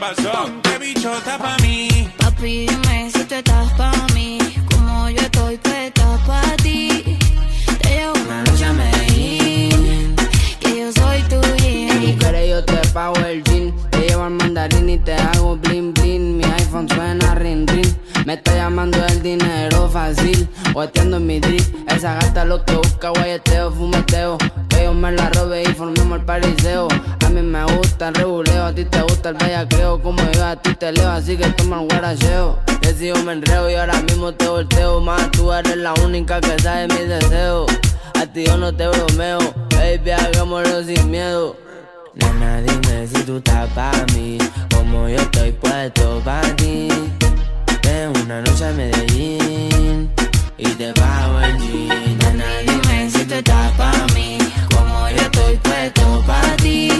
Chimbazón, 0.00 0.62
qué 0.62 0.78
bichota 0.78 1.36
pa' 1.36 1.58
mí. 1.58 2.08
Papi, 2.16 2.66
dime 2.66 3.10
si 3.12 3.22
tú 3.24 3.34
estás 3.34 3.70
pa' 3.72 3.92
mí. 4.14 4.38
Como 4.72 5.10
yo 5.10 5.20
estoy 5.20 5.58
puesta 5.58 6.18
pa' 6.26 6.56
ti. 6.62 7.18
Te 7.82 7.88
llevo 7.90 8.14
una 8.24 8.42
noche 8.44 8.64
a 8.64 8.72
Medellín. 8.72 10.16
Que 10.58 10.80
yo 10.80 10.92
soy 10.92 11.20
tu 11.24 11.38
yin. 11.62 11.90
Si 12.00 12.14
quieres 12.14 12.48
yo 12.48 12.64
te 12.64 12.78
pago 12.94 13.14
el 13.26 13.44
jean 13.44 13.74
Te 13.90 13.98
llevo 14.08 14.22
al 14.22 14.30
mandarín 14.30 14.88
y 14.88 14.96
te 14.96 15.12
hago 15.12 15.56
bling 15.56 15.92
bling 15.92 16.38
Mi 16.38 16.44
iPhone 16.44 16.88
suena 16.88 17.34
ring 17.34 17.68
ring 17.68 17.94
Me 18.24 18.34
está 18.34 18.54
llamando 18.54 19.04
el 19.04 19.22
dinero 19.22 19.90
fácil 19.90 20.48
Guateando 20.72 21.18
en 21.18 21.26
mi 21.26 21.40
drip 21.40 21.62
Esa 21.88 22.14
gata 22.14 22.46
lo 22.46 22.64
que 22.64 22.74
busca 22.74 23.10
guayeteo, 23.10 23.70
fumeteo 23.70 24.38
me 25.00 25.12
la 25.12 25.30
robe 25.30 25.62
y 25.62 25.72
formemos 25.74 26.18
el 26.18 26.24
pariseo. 26.24 26.88
A 27.26 27.28
mí 27.30 27.42
me 27.42 27.64
gusta 27.64 28.08
el 28.08 28.14
reguleo 28.14 28.64
A 28.64 28.74
ti 28.74 28.84
te 28.84 29.00
gusta 29.02 29.28
el 29.28 29.36
bellaqueo 29.36 30.02
Como 30.02 30.20
yo 30.32 30.44
a 30.44 30.56
ti 30.56 30.74
te 30.74 30.90
leo 30.90 31.08
Así 31.08 31.36
que 31.36 31.46
toma 31.50 31.80
el 31.80 31.88
guaracheo. 31.88 32.58
Yo 33.00 33.14
me 33.24 33.32
enreo 33.32 33.70
y 33.70 33.76
ahora 33.76 33.98
mismo 34.02 34.30
te 34.34 34.46
volteo. 34.46 35.00
Más 35.00 35.30
tú 35.30 35.50
eres 35.50 35.78
la 35.78 35.94
única 36.04 36.38
que 36.38 36.58
sabe 36.58 36.86
mis 36.88 37.08
deseos. 37.08 37.66
A 38.20 38.26
ti 38.26 38.44
yo 38.44 38.58
no 38.58 38.74
te 38.74 38.86
bromeo, 38.88 39.38
baby, 39.70 40.10
hagámoslo 40.10 40.84
sin 40.84 41.10
miedo. 41.10 41.56
Nena, 42.14 42.60
dime 42.60 43.06
si 43.06 43.22
tú 43.22 43.38
estás 43.38 43.70
pa' 43.70 44.04
mí, 44.14 44.36
como 44.74 45.08
yo 45.08 45.16
estoy 45.16 45.52
puesto 45.52 46.20
pa' 46.26 46.42
ti. 46.56 46.88
Ven 47.84 48.12
una 48.22 48.42
noche 48.42 48.66
a 48.66 48.72
Medellín 48.72 50.10
y 50.58 50.68
te 50.74 50.92
pago 50.92 51.40
el 51.40 51.58
jean. 51.58 52.18
Nena, 52.18 52.44
Dime 52.66 52.89
si 53.10 53.24
tú 53.24 53.34
estás 53.34 53.72
pa' 53.72 54.06
mí. 54.14 54.38
Como 54.74 55.08
yo 55.10 55.16
estoy 55.16 55.56
puesto 55.56 56.22
pa' 56.26 56.56
ti. 56.62 56.90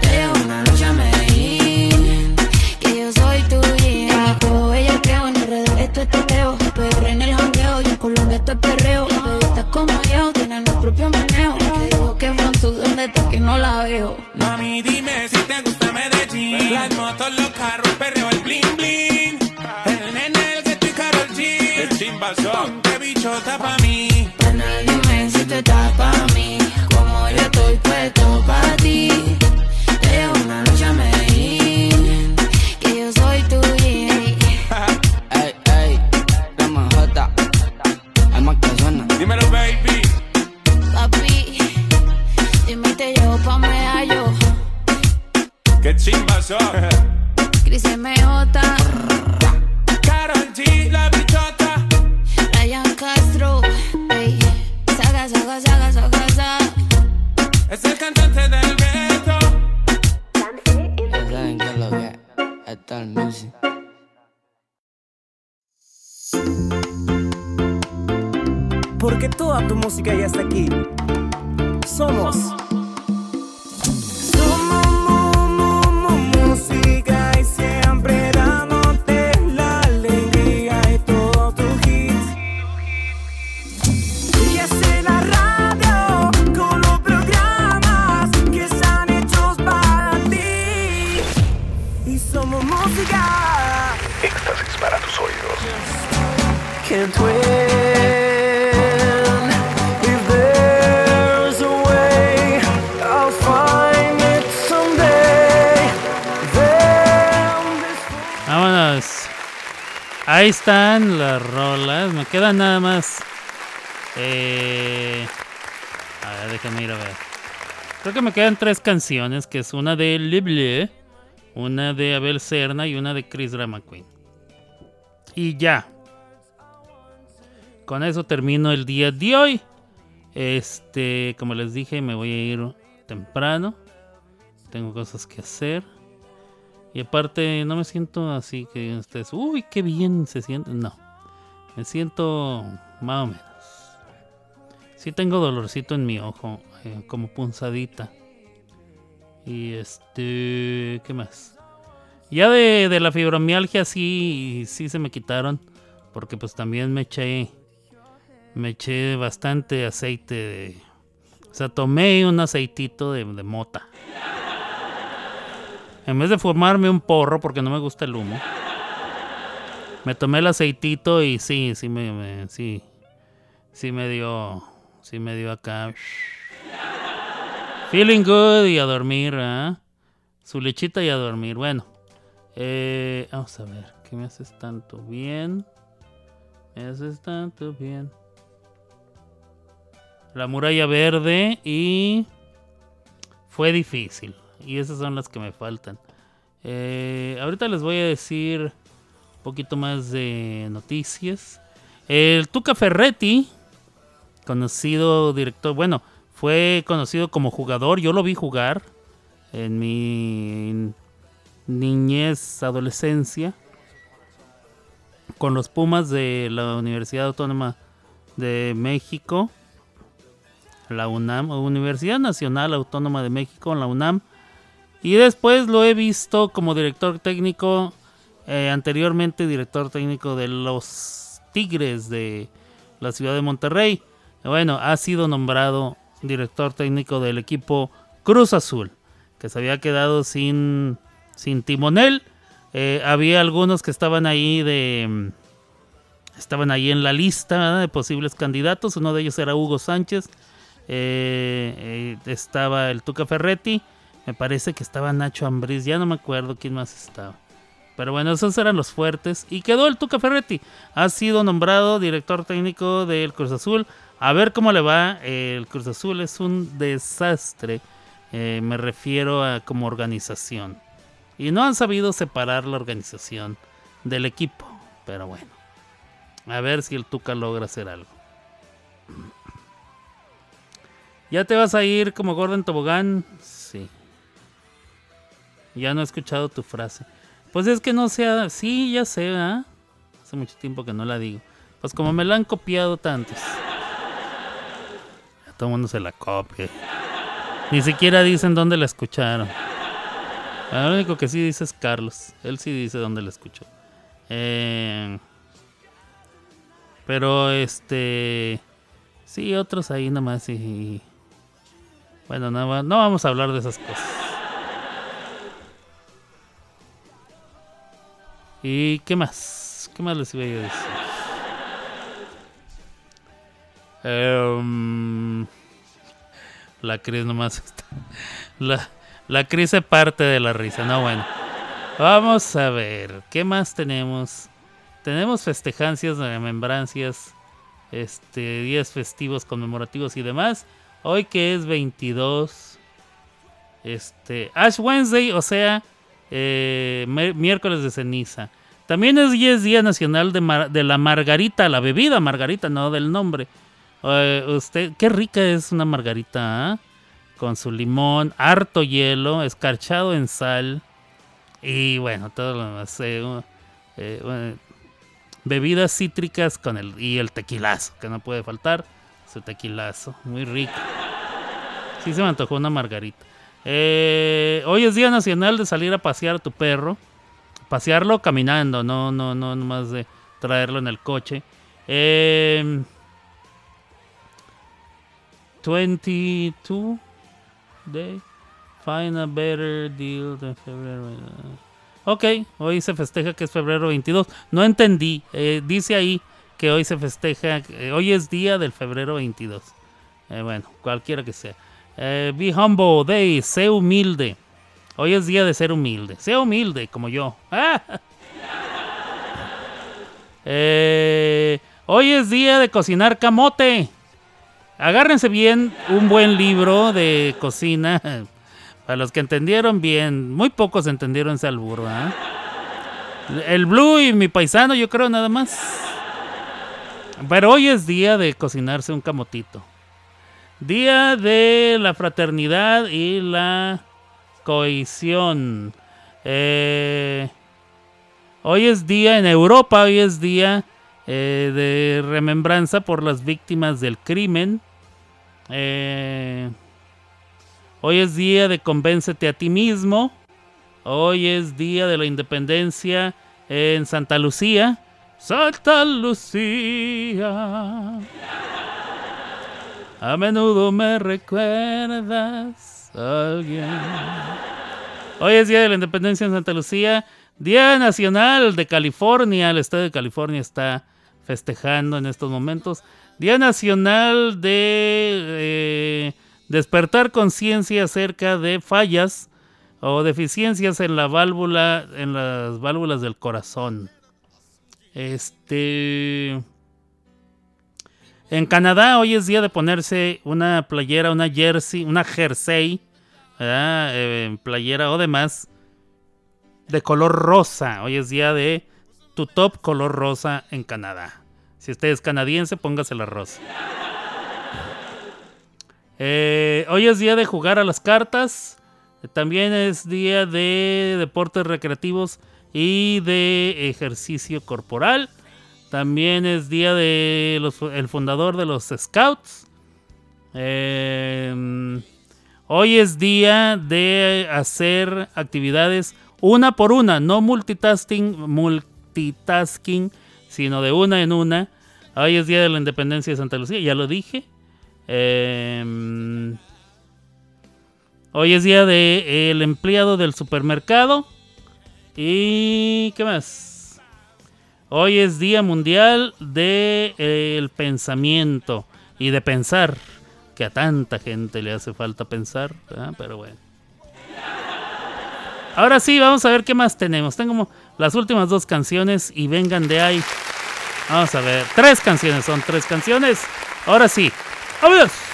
Te 0.00 0.08
llevo 0.08 0.34
una 0.44 0.62
noche 0.62 0.84
a 0.84 0.92
Medellín. 0.92 2.36
Que 2.80 3.00
yo 3.00 3.12
soy 3.12 3.42
tu 3.42 3.60
yin. 3.82 4.10
Todo 4.40 4.74
ella 4.74 4.98
creo 5.02 5.28
en 5.28 5.34
redes, 5.34 5.70
esto 5.78 6.02
es 6.02 6.08
teteo. 6.08 6.56
Pero 6.74 7.06
en 7.06 7.22
el 7.22 7.34
jangueo 7.34 7.82
y 7.82 7.84
en 7.86 7.96
Colombia 7.96 8.36
esto 8.36 8.52
es 8.52 8.58
perreo. 8.58 9.08
Estás 9.40 9.64
como 9.66 9.92
yo, 10.12 10.32
tienen 10.32 10.64
los 10.64 10.76
propios 10.76 11.10
meneos. 11.10 11.56
Que 11.58 11.96
digo 11.96 12.16
que 12.18 12.32
from 12.34 12.52
tú, 12.52 12.72
¿dónde 12.72 13.04
estás 13.04 13.24
que 13.26 13.40
no 13.40 13.58
la 13.58 13.84
veo? 13.84 14.16
Mami, 14.34 14.82
dime 14.82 15.28
si 15.28 15.38
te 15.38 15.62
gusta 15.62 15.92
Medellín. 15.92 16.72
Las 16.72 16.94
motos, 16.96 17.32
los 17.38 17.50
carros, 17.50 17.92
perreo, 17.98 18.30
el 18.30 18.40
bling 18.40 18.76
bling. 18.76 19.38
El 19.86 20.14
nene, 20.14 20.44
el 20.56 20.78
que 20.78 20.86
y 20.86 20.92
Karol 20.92 21.28
G. 21.36 21.40
El 21.82 21.98
chimbazón, 21.98 22.80
qué 22.82 22.98
bichota 22.98 23.58
pa' 23.58 23.79
Es 57.70 57.84
el 57.84 57.96
cantante 57.96 58.48
del. 58.48 58.76
Ya 61.12 61.30
saben 61.30 61.56
que 61.56 61.64
es 61.64 61.78
lo 61.78 61.90
que 61.90 62.06
es. 62.06 62.18
Esto 62.66 62.94
es 62.96 63.00
el 63.00 63.08
music. 63.10 63.54
Porque 68.98 69.28
toda 69.28 69.68
tu 69.68 69.76
música 69.76 70.12
ya 70.12 70.26
está 70.26 70.40
aquí. 70.40 70.68
Somos. 71.86 72.34
Somos 72.34 72.59
Están 110.50 111.16
las 111.16 111.40
rolas. 111.40 112.12
Me 112.12 112.24
quedan 112.24 112.58
nada 112.58 112.80
más. 112.80 113.20
Eh, 114.16 115.24
a 116.26 116.30
ver, 116.40 116.50
déjame 116.50 116.82
ir 116.82 116.90
a 116.90 116.96
ver. 116.98 117.12
Creo 118.02 118.12
que 118.12 118.20
me 118.20 118.32
quedan 118.32 118.56
tres 118.56 118.80
canciones, 118.80 119.46
que 119.46 119.60
es 119.60 119.72
una 119.72 119.94
de 119.94 120.18
Lible, 120.18 120.90
una 121.54 121.94
de 121.94 122.16
Abel 122.16 122.40
Serna 122.40 122.88
y 122.88 122.96
una 122.96 123.14
de 123.14 123.28
Chris 123.28 123.52
Drama 123.52 123.80
Queen. 123.80 124.04
Y 125.36 125.56
ya. 125.56 125.86
Con 127.84 128.02
eso 128.02 128.24
termino 128.24 128.72
el 128.72 128.84
día 128.84 129.12
de 129.12 129.36
hoy. 129.36 129.60
Este, 130.34 131.36
como 131.38 131.54
les 131.54 131.74
dije, 131.74 132.02
me 132.02 132.16
voy 132.16 132.32
a 132.32 132.44
ir 132.54 132.74
temprano. 133.06 133.76
Tengo 134.72 134.92
cosas 134.92 135.28
que 135.28 135.42
hacer. 135.42 135.84
Y 136.92 137.00
aparte, 137.00 137.64
no 137.64 137.76
me 137.76 137.84
siento 137.84 138.30
así 138.32 138.66
que 138.72 138.96
ustedes, 138.96 139.32
uy, 139.32 139.64
qué 139.70 139.82
bien 139.82 140.26
se 140.26 140.42
siente. 140.42 140.72
No, 140.72 140.96
me 141.76 141.84
siento 141.84 142.64
más 143.00 143.24
o 143.24 143.26
menos. 143.28 143.42
Sí 144.96 145.12
tengo 145.12 145.38
dolorcito 145.38 145.94
en 145.94 146.04
mi 146.04 146.18
ojo, 146.18 146.60
eh, 146.84 147.02
como 147.06 147.28
punzadita. 147.28 148.12
Y 149.46 149.74
este, 149.74 151.00
¿qué 151.04 151.14
más? 151.14 151.56
Ya 152.30 152.50
de, 152.50 152.88
de 152.88 153.00
la 153.00 153.10
fibromialgia 153.10 153.84
sí, 153.84 154.64
sí 154.66 154.88
se 154.88 154.98
me 154.98 155.10
quitaron. 155.10 155.60
Porque 156.12 156.36
pues 156.36 156.54
también 156.54 156.92
me 156.92 157.02
eché, 157.02 157.50
me 158.54 158.70
eché 158.70 159.16
bastante 159.16 159.86
aceite 159.86 160.34
de... 160.34 160.76
O 161.50 161.54
sea, 161.54 161.68
tomé 161.68 162.26
un 162.26 162.40
aceitito 162.40 163.12
de, 163.12 163.24
de 163.24 163.42
mota. 163.42 163.88
En 166.10 166.18
vez 166.18 166.28
de 166.28 166.38
fumarme 166.38 166.90
un 166.90 167.00
porro, 167.00 167.38
porque 167.38 167.62
no 167.62 167.70
me 167.70 167.78
gusta 167.78 168.04
el 168.04 168.16
humo, 168.16 168.36
me 170.04 170.16
tomé 170.16 170.40
el 170.40 170.48
aceitito 170.48 171.22
y 171.22 171.38
sí, 171.38 171.74
sí 171.76 171.88
me, 171.88 172.10
me- 172.10 172.48
sí, 172.48 172.82
sí 173.70 173.92
me 173.92 174.08
dio, 174.08 174.60
sí 175.02 175.20
me 175.20 175.36
dio 175.36 175.52
acá. 175.52 175.94
Feeling 177.92 178.24
good 178.24 178.64
y 178.64 178.80
a 178.80 178.86
dormir, 178.86 179.36
¿ah? 179.38 179.78
Su 180.42 180.60
lechita 180.60 181.00
y 181.00 181.08
a 181.10 181.14
dormir. 181.14 181.54
Bueno, 181.54 181.86
eh, 182.56 183.28
vamos 183.30 183.60
a 183.60 183.64
ver, 183.66 183.94
¿qué 184.02 184.16
me 184.16 184.24
haces 184.24 184.58
tanto 184.58 184.98
bien? 184.98 185.64
Me 186.74 186.86
haces 186.86 187.22
tanto 187.22 187.72
bien. 187.72 188.10
La 190.34 190.48
muralla 190.48 190.86
verde 190.86 191.60
y 191.62 192.26
fue 193.48 193.70
difícil. 193.70 194.34
Y 194.66 194.78
esas 194.78 194.98
son 194.98 195.14
las 195.14 195.28
que 195.28 195.38
me 195.38 195.52
faltan. 195.52 195.98
Eh, 196.64 197.38
ahorita 197.40 197.68
les 197.68 197.82
voy 197.82 197.96
a 197.96 198.04
decir 198.04 198.60
un 198.60 199.42
poquito 199.42 199.76
más 199.76 200.10
de 200.10 200.68
noticias. 200.70 201.60
El 202.08 202.48
Tuca 202.48 202.74
Ferretti, 202.74 203.48
conocido 204.46 205.32
director, 205.32 205.74
bueno, 205.74 206.02
fue 206.34 206.84
conocido 206.86 207.28
como 207.28 207.50
jugador. 207.50 208.00
Yo 208.00 208.12
lo 208.12 208.22
vi 208.22 208.34
jugar 208.34 208.82
en 209.52 209.78
mi 209.78 210.92
niñez, 211.66 212.62
adolescencia, 212.62 213.54
con 215.38 215.54
los 215.54 215.68
Pumas 215.68 216.10
de 216.10 216.48
la 216.50 216.76
Universidad 216.76 217.26
Autónoma 217.26 217.76
de 218.36 218.74
México 218.76 219.50
la 220.90 221.08
UNAM, 221.08 221.50
Universidad 221.50 222.18
Nacional 222.18 222.74
Autónoma 222.74 223.22
de 223.22 223.30
México, 223.30 223.74
la 223.74 223.86
UNAM. 223.86 224.20
Y 225.02 225.14
después 225.14 225.66
lo 225.66 225.82
he 225.84 225.94
visto 225.94 226.50
como 226.50 226.74
director 226.74 227.18
técnico, 227.18 227.92
eh, 228.46 228.70
anteriormente 228.70 229.46
director 229.46 229.90
técnico 229.90 230.36
de 230.36 230.48
los 230.48 231.40
Tigres 231.52 232.08
de 232.08 232.48
la 233.00 233.12
ciudad 233.12 233.34
de 233.34 233.40
Monterrey. 233.40 234.02
Bueno, 234.44 234.78
ha 234.80 234.96
sido 234.96 235.26
nombrado 235.28 235.96
director 236.22 236.72
técnico 236.72 237.20
del 237.20 237.38
equipo 237.38 237.90
Cruz 238.22 238.52
Azul, 238.52 238.92
que 239.38 239.48
se 239.48 239.58
había 239.58 239.78
quedado 239.78 240.22
sin, 240.24 240.98
sin 241.34 241.62
timonel. 241.62 242.22
Eh, 242.72 243.02
había 243.04 243.40
algunos 243.40 243.82
que 243.82 243.90
estaban 243.90 244.26
ahí 244.26 244.62
de... 244.62 245.32
Estaban 246.38 246.70
ahí 246.70 246.90
en 246.90 247.02
la 247.02 247.12
lista 247.12 247.78
de 247.80 247.88
posibles 247.88 248.34
candidatos. 248.34 248.96
Uno 248.96 249.12
de 249.12 249.22
ellos 249.22 249.38
era 249.38 249.54
Hugo 249.54 249.78
Sánchez. 249.78 250.30
Eh, 250.88 252.16
estaba 252.24 252.90
el 252.90 253.02
Tuca 253.02 253.26
Ferretti. 253.26 253.82
Me 254.26 254.34
parece 254.34 254.72
que 254.72 254.82
estaba 254.82 255.12
Nacho 255.12 255.46
Ambriz. 255.46 255.84
Ya 255.84 255.98
no 255.98 256.06
me 256.06 256.14
acuerdo 256.14 256.56
quién 256.56 256.74
más 256.74 257.04
estaba. 257.04 257.34
Pero 257.96 258.12
bueno, 258.12 258.32
esos 258.32 258.56
eran 258.58 258.76
los 258.76 258.90
fuertes. 258.90 259.46
Y 259.50 259.62
quedó 259.62 259.86
el 259.86 259.96
Tuca 259.96 260.18
Ferretti. 260.18 260.60
Ha 260.94 261.08
sido 261.08 261.44
nombrado 261.44 261.98
director 261.98 262.44
técnico 262.44 263.06
del 263.06 263.32
Cruz 263.32 263.52
Azul. 263.52 263.86
A 264.18 264.32
ver 264.32 264.52
cómo 264.52 264.72
le 264.72 264.80
va. 264.80 265.18
El 265.22 265.66
Cruz 265.66 265.86
Azul 265.86 266.20
es 266.20 266.40
un 266.40 266.78
desastre. 266.78 267.80
Eh, 268.32 268.60
me 268.62 268.76
refiero 268.76 269.44
a 269.44 269.60
como 269.60 269.86
organización. 269.86 270.78
Y 271.36 271.50
no 271.50 271.64
han 271.64 271.74
sabido 271.74 272.12
separar 272.12 272.64
la 272.64 272.76
organización 272.76 273.56
del 274.04 274.26
equipo. 274.26 274.66
Pero 275.04 275.26
bueno. 275.26 275.50
A 276.46 276.60
ver 276.60 276.82
si 276.82 276.94
el 276.94 277.04
Tuca 277.04 277.34
logra 277.34 277.66
hacer 277.66 277.88
algo. 277.88 278.08
¿Ya 281.30 281.44
te 281.44 281.54
vas 281.54 281.74
a 281.74 281.84
ir 281.84 282.12
como 282.12 282.34
Gordon 282.34 282.64
Tobogán? 282.64 283.24
Ya 285.74 285.94
no 285.94 286.00
he 286.00 286.04
escuchado 286.04 286.48
tu 286.48 286.62
frase. 286.62 287.04
Pues 287.52 287.66
es 287.66 287.80
que 287.80 287.92
no 287.92 288.08
sea. 288.08 288.48
Sí, 288.50 288.92
ya 288.92 289.04
sé, 289.04 289.30
¿verdad? 289.30 289.64
Hace 290.22 290.36
mucho 290.36 290.54
tiempo 290.56 290.84
que 290.84 290.92
no 290.92 291.04
la 291.04 291.18
digo. 291.18 291.40
Pues 291.80 291.92
como 291.94 292.12
me 292.12 292.24
la 292.24 292.36
han 292.36 292.44
copiado 292.44 292.96
tantos. 292.96 293.36
Ya 295.46 295.52
todo 295.56 295.68
el 295.68 295.72
mundo 295.72 295.88
se 295.88 296.00
la 296.00 296.12
copia. 296.12 296.68
Ni 297.70 297.82
siquiera 297.82 298.22
dicen 298.22 298.54
dónde 298.54 298.76
la 298.76 298.84
escucharon. 298.84 299.48
Ah, 300.72 300.86
Lo 300.88 300.94
único 300.94 301.16
que 301.16 301.28
sí 301.28 301.42
dice 301.44 301.64
es 301.64 301.72
Carlos. 301.72 302.32
Él 302.44 302.58
sí 302.58 302.70
dice 302.72 302.98
dónde 302.98 303.22
la 303.22 303.28
escuchó. 303.30 303.64
Eh, 304.28 305.18
pero 307.06 307.50
este. 307.50 308.60
Sí, 309.24 309.54
otros 309.54 309.90
ahí 309.90 310.10
nomás 310.10 310.48
y. 310.48 311.00
Bueno, 312.28 312.50
no, 312.50 312.82
no 312.84 312.98
vamos 312.98 313.24
a 313.24 313.28
hablar 313.28 313.50
de 313.52 313.58
esas 313.58 313.78
cosas. 313.78 314.19
¿Y 318.62 318.98
qué 319.00 319.16
más? 319.16 319.90
¿Qué 319.94 320.02
más 320.02 320.16
les 320.16 320.34
iba 320.34 320.44
a 320.44 320.46
decir? 320.46 320.70
Em, 324.02 325.46
la 326.82 326.98
Cris 326.98 327.24
nomás 327.24 327.58
está. 327.58 327.84
La, 328.58 328.88
la 329.28 329.44
Cris 329.44 329.70
se 329.70 329.82
parte 329.82 330.24
de 330.24 330.40
la 330.40 330.52
risa. 330.52 330.84
No, 330.84 331.02
bueno. 331.02 331.24
Vamos 331.98 332.56
a 332.56 332.70
ver. 332.70 333.22
¿Qué 333.30 333.44
más 333.44 333.74
tenemos? 333.74 334.48
Tenemos 335.02 335.42
festejancias, 335.42 336.18
remembrancias, 336.18 337.34
este, 337.92 338.62
días 338.62 338.90
festivos 338.92 339.44
conmemorativos 339.44 340.16
y 340.16 340.22
demás. 340.22 340.66
Hoy 341.02 341.24
que 341.24 341.54
es 341.54 341.64
22, 341.64 342.78
este, 343.84 344.50
Ash 344.54 344.78
Wednesday, 344.78 345.32
o 345.32 345.40
sea, 345.40 345.82
eh, 346.30 347.04
mi- 347.08 347.32
miércoles 347.34 347.82
de 347.82 347.90
ceniza. 347.90 348.50
También 348.86 349.18
es, 349.18 349.62
Día 349.62 349.82
Nacional 349.82 350.32
de, 350.32 350.82
la 350.84 350.98
Margarita, 350.98 351.68
la 351.68 351.80
bebida 351.80 352.18
Margarita, 352.20 352.68
no 352.68 352.90
del 352.90 353.12
nombre. 353.12 353.46
Eh, 354.02 354.44
usted, 354.48 354.92
qué 354.98 355.08
rica 355.08 355.40
es 355.42 355.70
una 355.72 355.84
margarita, 355.84 356.72
¿ah? 356.72 356.78
Con 357.36 357.54
su 357.56 357.70
limón, 357.70 358.34
harto 358.36 358.82
hielo, 358.82 359.42
escarchado 359.42 360.14
en 360.14 360.26
sal. 360.26 360.82
Y 361.62 361.98
bueno, 361.98 362.30
todo 362.30 362.54
lo 362.54 362.64
demás. 362.64 362.98
eh, 363.00 363.42
eh, 363.96 364.56
bebidas 365.44 365.92
cítricas 365.96 366.58
con 366.58 366.76
el 366.76 366.98
y 367.00 367.18
el 367.18 367.30
tequilazo, 367.32 367.92
que 368.00 368.08
no 368.08 368.18
puede 368.20 368.42
faltar. 368.42 368.84
Su 369.32 369.40
tequilazo, 369.40 370.14
muy 370.24 370.44
rico. 370.44 370.72
Sí 372.04 372.12
se 372.12 372.22
me 372.22 372.28
antojó 372.28 372.56
una 372.56 372.70
margarita. 372.70 373.24
Eh, 373.64 374.62
hoy 374.66 374.84
es 374.84 374.94
Día 374.94 375.10
Nacional 375.10 375.58
de 375.58 375.66
salir 375.66 375.92
a 375.92 375.98
pasear 375.98 376.36
a 376.36 376.38
tu 376.38 376.50
perro. 376.50 376.96
Pasearlo 377.68 378.20
caminando, 378.20 378.82
no, 378.82 379.12
no, 379.12 379.34
no, 379.34 379.54
nomás 379.54 379.90
de 379.90 380.06
traerlo 380.40 380.78
en 380.78 380.88
el 380.88 380.98
coche. 380.98 381.42
Eh, 381.86 382.82
22 385.64 386.98
day. 387.86 388.20
Find 388.84 389.18
a 389.18 389.26
better 389.26 389.90
deal 389.90 390.38
than 390.38 390.56
February. 390.56 391.16
Ok, 392.04 392.24
hoy 392.58 392.80
se 392.80 392.94
festeja 392.94 393.34
que 393.34 393.44
es 393.44 393.50
febrero 393.50 393.88
22. 393.88 394.26
No 394.50 394.64
entendí. 394.64 395.22
eh, 395.32 395.62
dice 395.64 395.94
ahí 395.94 396.20
que 396.56 396.70
hoy 396.70 396.84
se 396.84 396.96
festeja, 396.96 397.58
eh, 397.68 397.92
hoy 397.92 398.12
es 398.12 398.30
día 398.30 398.58
del 398.58 398.72
febrero 398.72 399.14
22. 399.14 399.62
Eh, 400.30 400.42
bueno, 400.42 400.64
cualquiera 400.82 401.22
que 401.22 401.32
sea. 401.32 401.54
Eh, 402.02 402.32
be 402.34 402.50
humble 402.50 403.04
day, 403.06 403.42
sé 403.42 403.68
humilde. 403.68 404.34
Hoy 404.96 405.12
es 405.12 405.26
día 405.26 405.44
de 405.44 405.52
ser 405.52 405.70
humilde. 405.70 406.16
Sea 406.18 406.40
humilde, 406.40 406.88
como 406.88 407.08
yo. 407.08 407.36
Eh, 410.46 411.58
hoy 411.84 412.12
es 412.12 412.30
día 412.30 412.58
de 412.58 412.70
cocinar 412.70 413.18
camote. 413.18 413.90
Agárrense 414.78 415.28
bien 415.28 415.70
un 415.90 416.08
buen 416.08 416.38
libro 416.38 416.94
de 416.94 417.36
cocina. 417.38 418.00
Para 418.86 418.96
los 418.96 419.12
que 419.12 419.20
entendieron 419.20 419.82
bien, 419.82 420.32
muy 420.32 420.48
pocos 420.48 420.86
entendieron 420.86 421.34
ese 421.34 421.46
albur. 421.46 421.82
El 423.46 423.66
Blue 423.66 424.00
y 424.00 424.14
mi 424.14 424.28
paisano, 424.28 424.74
yo 424.74 424.88
creo 424.88 425.10
nada 425.10 425.28
más. 425.28 425.60
Pero 427.28 427.52
hoy 427.52 427.68
es 427.68 427.86
día 427.86 428.16
de 428.16 428.32
cocinarse 428.32 428.94
un 428.94 429.02
camotito. 429.02 429.62
Día 430.60 431.16
de 431.16 431.78
la 431.80 431.94
fraternidad 431.94 432.86
y 432.88 433.22
la 433.22 433.80
cohesión. 434.44 435.72
Eh, 436.22 437.30
hoy 438.42 438.66
es 438.66 438.86
día 438.86 439.18
en 439.18 439.24
Europa, 439.24 439.84
hoy 439.84 439.98
es 439.98 440.20
día 440.20 440.64
eh, 441.06 441.50
de 441.54 442.02
remembranza 442.06 442.82
por 442.82 443.02
las 443.02 443.24
víctimas 443.24 443.80
del 443.80 443.96
crimen. 443.96 444.60
Eh, 445.48 446.50
hoy 447.80 448.00
es 448.00 448.14
día 448.14 448.46
de 448.46 448.58
convéncete 448.58 449.28
a 449.28 449.32
ti 449.32 449.48
mismo. 449.48 450.12
Hoy 450.84 451.26
es 451.26 451.56
día 451.56 451.86
de 451.86 451.96
la 451.96 452.04
independencia 452.04 453.14
en 453.48 453.86
Santa 453.86 454.18
Lucía. 454.18 454.78
Santa 455.16 455.86
Lucía. 455.86 457.30
A 460.02 460.16
menudo 460.16 460.72
me 460.72 460.98
recuerdas 460.98 462.90
a 462.94 463.32
alguien. 463.32 463.68
Hoy 465.20 465.34
es 465.34 465.48
Día 465.48 465.60
de 465.60 465.68
la 465.68 465.74
Independencia 465.74 466.24
en 466.24 466.32
Santa 466.32 466.54
Lucía. 466.54 467.04
Día 467.38 467.78
Nacional 467.78 468.56
de 468.56 468.64
California. 468.64 469.50
El 469.50 469.58
estado 469.58 469.82
de 469.82 469.90
California 469.90 470.40
está 470.40 470.86
festejando 471.26 471.98
en 471.98 472.06
estos 472.06 472.30
momentos. 472.30 472.82
Día 473.18 473.36
Nacional 473.36 474.40
de 474.40 475.10
eh, 475.12 476.12
despertar 476.48 477.10
conciencia 477.10 477.84
acerca 477.84 478.38
de 478.38 478.62
fallas 478.62 479.28
o 479.80 480.02
deficiencias 480.02 480.80
en 480.80 480.96
la 480.96 481.08
válvula, 481.08 481.86
en 481.94 482.14
las 482.14 482.58
válvulas 482.58 483.02
del 483.02 483.18
corazón. 483.18 483.90
Este. 484.94 486.42
En 488.30 488.46
Canadá 488.46 489.00
hoy 489.00 489.16
es 489.16 489.26
día 489.26 489.40
de 489.40 489.48
ponerse 489.48 490.20
una 490.22 490.68
playera, 490.68 491.10
una 491.10 491.28
jersey, 491.28 491.82
una 491.82 492.04
jersey. 492.04 492.80
Eh, 493.40 494.36
playera 494.44 494.92
o 494.92 494.98
demás 494.98 495.48
de 496.68 496.80
color 496.80 497.10
rosa. 497.10 497.82
Hoy 497.82 497.96
es 497.96 498.08
día 498.08 498.32
de 498.32 498.68
tu 499.14 499.26
top 499.26 499.60
color 499.60 499.90
rosa 499.90 500.44
en 500.52 500.62
Canadá. 500.62 501.22
Si 501.58 501.72
usted 501.72 501.88
es 501.88 502.00
canadiense, 502.00 502.56
póngase 502.56 502.94
la 502.94 503.06
rosa. 503.06 503.40
Eh, 506.02 506.64
hoy 506.70 506.86
es 506.86 506.98
día 506.98 507.14
de 507.14 507.26
jugar 507.26 507.58
a 507.58 507.64
las 507.64 507.78
cartas. 507.78 508.56
También 509.12 509.52
es 509.52 509.86
día 509.86 510.24
de 510.24 510.96
deportes 510.98 511.46
recreativos 511.46 512.20
y 512.54 513.00
de 513.00 513.68
ejercicio 513.68 514.40
corporal. 514.40 515.10
También 515.70 516.26
es 516.26 516.48
día 516.48 516.74
de 516.74 517.38
los- 517.40 517.62
el 517.62 517.88
fundador 517.88 518.36
de 518.36 518.44
los 518.44 518.72
Scouts. 518.76 519.46
Eh, 520.34 521.80
hoy 522.48 522.78
es 522.78 522.98
día 522.98 523.56
de 523.56 524.28
hacer 524.30 525.08
actividades 525.14 525.94
una 526.20 526.52
por 526.52 526.72
una, 526.72 527.00
no 527.00 527.20
multitasking, 527.20 528.28
multitasking, 528.28 529.90
sino 530.28 530.60
de 530.60 530.72
una 530.72 531.02
en 531.02 531.12
una. 531.12 531.48
Hoy 531.94 532.16
es 532.16 532.26
día 532.26 532.42
de 532.42 532.48
la 532.48 532.58
independencia 532.58 533.12
de 533.12 533.16
Santa 533.16 533.38
Lucía, 533.38 533.60
ya 533.60 533.74
lo 533.74 533.86
dije. 533.86 534.24
Eh, 534.88 536.34
hoy 538.12 538.32
es 538.34 538.42
día 538.42 538.66
del 538.66 539.40
empleado 539.42 539.96
del 539.96 540.14
supermercado. 540.14 541.06
¿Y 541.96 542.92
qué 542.96 543.04
más? 543.04 543.49
Hoy 544.72 545.00
es 545.00 545.18
Día 545.18 545.42
Mundial 545.42 546.14
del 546.20 547.48
Pensamiento 547.48 548.66
y 549.00 549.10
de 549.10 549.20
pensar, 549.20 549.76
que 550.36 550.44
a 550.44 550.50
tanta 550.50 551.00
gente 551.00 551.42
le 551.42 551.52
hace 551.52 551.74
falta 551.74 552.04
pensar, 552.04 552.54
pero 552.96 553.16
bueno. 553.16 553.34
Ahora 555.56 555.80
sí, 555.80 555.98
vamos 555.98 556.24
a 556.24 556.30
ver 556.30 556.44
qué 556.44 556.54
más 556.54 556.78
tenemos. 556.78 557.16
Tengo 557.16 557.50
las 557.78 557.96
últimas 557.96 558.28
dos 558.28 558.46
canciones 558.46 559.12
y 559.12 559.26
vengan 559.26 559.66
de 559.66 559.80
ahí. 559.80 560.02
Vamos 560.88 561.12
a 561.16 561.20
ver, 561.20 561.44
tres 561.56 561.80
canciones, 561.80 562.24
son 562.24 562.40
tres 562.46 562.64
canciones. 562.64 563.24
Ahora 563.66 563.88
sí, 563.88 564.12
¡vámonos! 564.62 565.09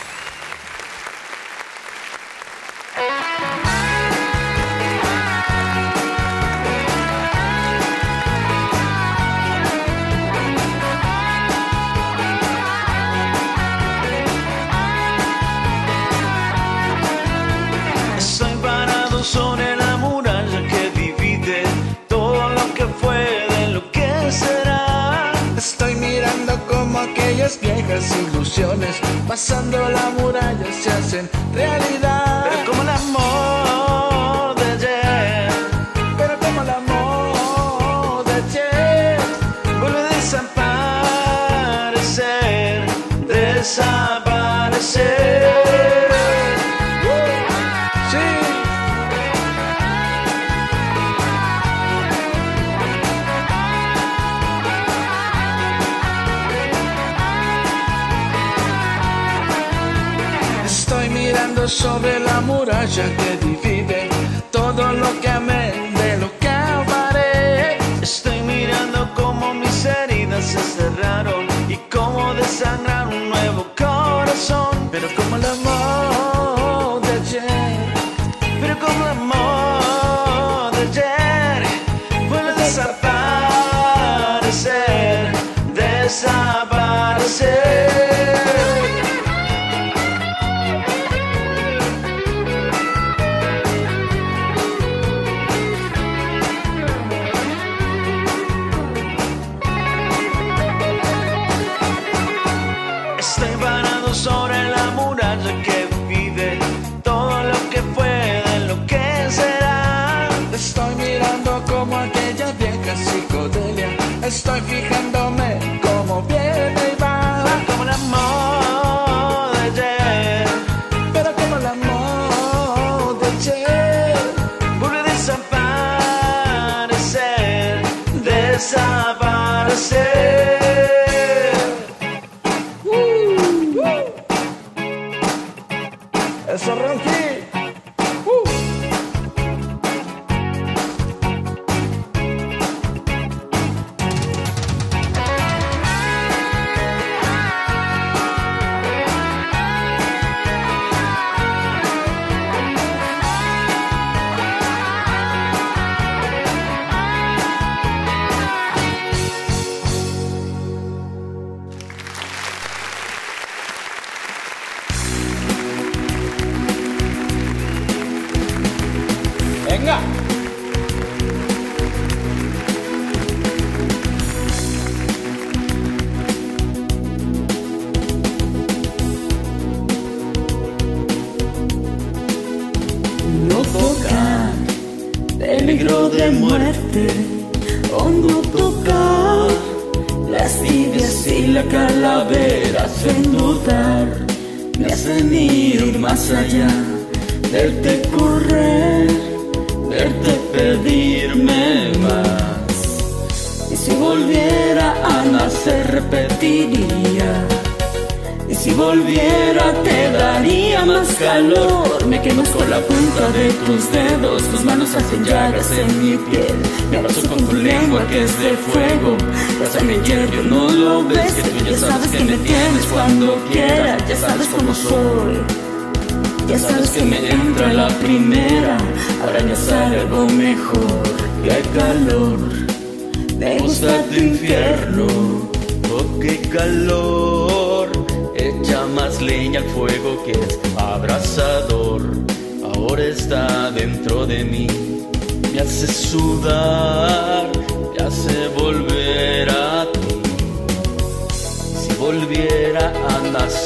said 129.76 130.05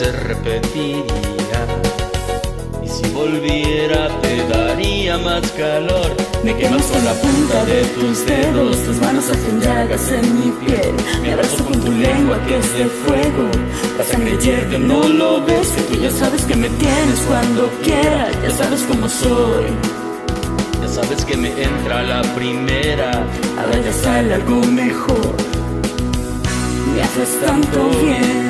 nacer 0.00 0.28
repetiría, 0.28 1.60
y 2.82 2.88
si 2.88 3.10
volviera 3.12 4.08
te 4.22 4.46
daría 4.48 5.18
más 5.18 5.42
calor. 5.52 6.16
Me 6.42 6.56
quemas 6.56 6.82
con 6.86 7.04
la 7.04 7.12
punta 7.12 7.64
de 7.66 7.82
tus 7.84 8.26
dedos, 8.26 8.76
tus 8.84 8.96
manos 9.00 9.24
hacen 9.28 9.60
llagas 9.60 10.10
en 10.10 10.40
mi 10.40 10.50
piel. 10.64 10.94
Me 11.22 11.32
abrazo 11.32 11.64
con 11.64 11.80
tu 11.80 11.92
lengua 11.92 12.38
que 12.46 12.58
es 12.58 12.72
de 12.78 12.86
fuego. 12.86 13.50
La 13.98 14.04
sangre 14.04 14.38
hierve, 14.38 14.78
no 14.78 15.06
lo 15.06 15.44
ves, 15.44 15.68
que 15.68 15.82
tú 15.82 16.00
ya 16.00 16.10
sabes 16.10 16.42
que 16.44 16.56
me 16.56 16.70
tienes 16.70 17.20
cuando 17.28 17.70
quieras, 17.82 18.30
ya 18.42 18.50
sabes 18.50 18.82
cómo 18.88 19.08
soy. 19.08 19.66
Ya 20.80 20.88
sabes 20.88 21.24
que 21.26 21.36
me 21.36 21.50
entra 21.62 22.02
la 22.02 22.22
primera. 22.34 23.10
Ahora 23.58 23.78
ya 23.84 23.92
sale 23.92 24.34
algo 24.34 24.62
mejor. 24.64 25.34
Me 26.94 27.02
haces 27.02 27.40
tanto 27.44 27.90
bien, 28.02 28.49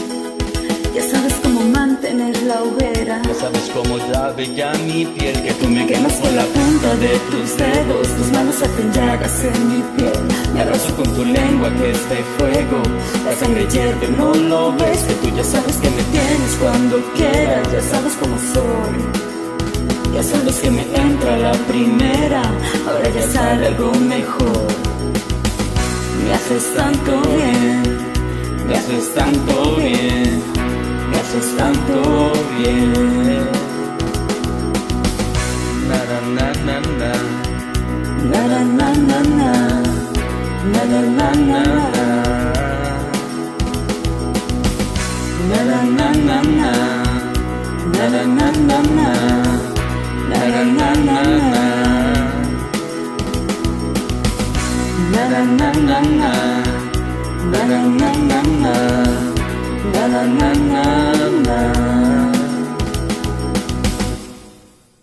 Ya 0.93 1.03
sabes 1.09 1.33
cómo 1.41 1.61
mantener 1.61 2.35
la 2.43 2.61
hoguera. 2.63 3.21
Ya 3.25 3.33
sabes 3.33 3.71
cómo 3.73 3.97
llave 3.97 4.53
ya 4.55 4.73
mi 4.85 5.05
piel 5.05 5.41
que 5.41 5.53
tú 5.53 5.67
me 5.69 5.85
Quemas 5.87 6.13
con 6.13 6.35
la 6.35 6.43
punta 6.43 6.95
de 6.95 7.19
tus 7.31 7.57
dedos, 7.57 8.07
tus 8.17 8.31
manos 8.31 8.55
hacen 8.61 8.91
llagas 8.93 9.43
en 9.43 9.67
mi 9.69 9.81
piel. 9.95 10.19
Me 10.53 10.61
abrazo 10.61 10.95
con 10.95 11.05
tu 11.15 11.25
lengua 11.25 11.69
que 11.77 11.91
es 11.91 12.09
de 12.09 12.23
fuego. 12.37 12.81
La 13.25 13.35
sangre 13.35 13.67
hierve, 13.67 14.07
no 14.17 14.33
lo 14.33 14.71
ves, 14.73 14.99
que 15.03 15.13
tú 15.15 15.35
ya 15.35 15.43
sabes 15.43 15.75
que 15.77 15.89
me 15.89 16.03
tienes 16.15 16.57
cuando 16.61 17.01
quieras, 17.15 17.71
ya 17.71 17.81
sabes 17.81 18.13
cómo 18.21 18.37
soy. 18.53 19.31
Ya 20.13 20.23
sabes 20.23 20.55
que 20.59 20.71
me 20.71 20.81
entra 20.81 21.37
la 21.37 21.53
primera, 21.69 22.41
ahora 22.87 23.09
ya 23.09 23.31
sale 23.31 23.67
algo 23.67 23.91
mejor. 23.93 24.67
Me 26.25 26.33
haces 26.33 26.75
tanto 26.75 27.21
bien, 27.35 27.97
me 28.67 28.75
haces 28.75 29.13
tanto 29.13 29.75
bien, 29.77 30.43
haces 31.31 31.55
tanto 31.55 32.33
bien. 32.57 32.91
na 35.87 35.99
na 36.09 36.19
na 36.35 36.47
na 36.67 36.79
na 36.81 37.11
Na 40.71 40.81
na 40.85 41.01
na 41.17 41.29
na 41.31 41.61
na 41.61 41.91
Na 45.49 45.61
na 45.69 45.79
na 45.81 46.07
na 46.11 46.37
na 55.91 56.31
Na 57.51 57.61
na 57.67 58.09
na 58.09 58.41
na 58.61 59.10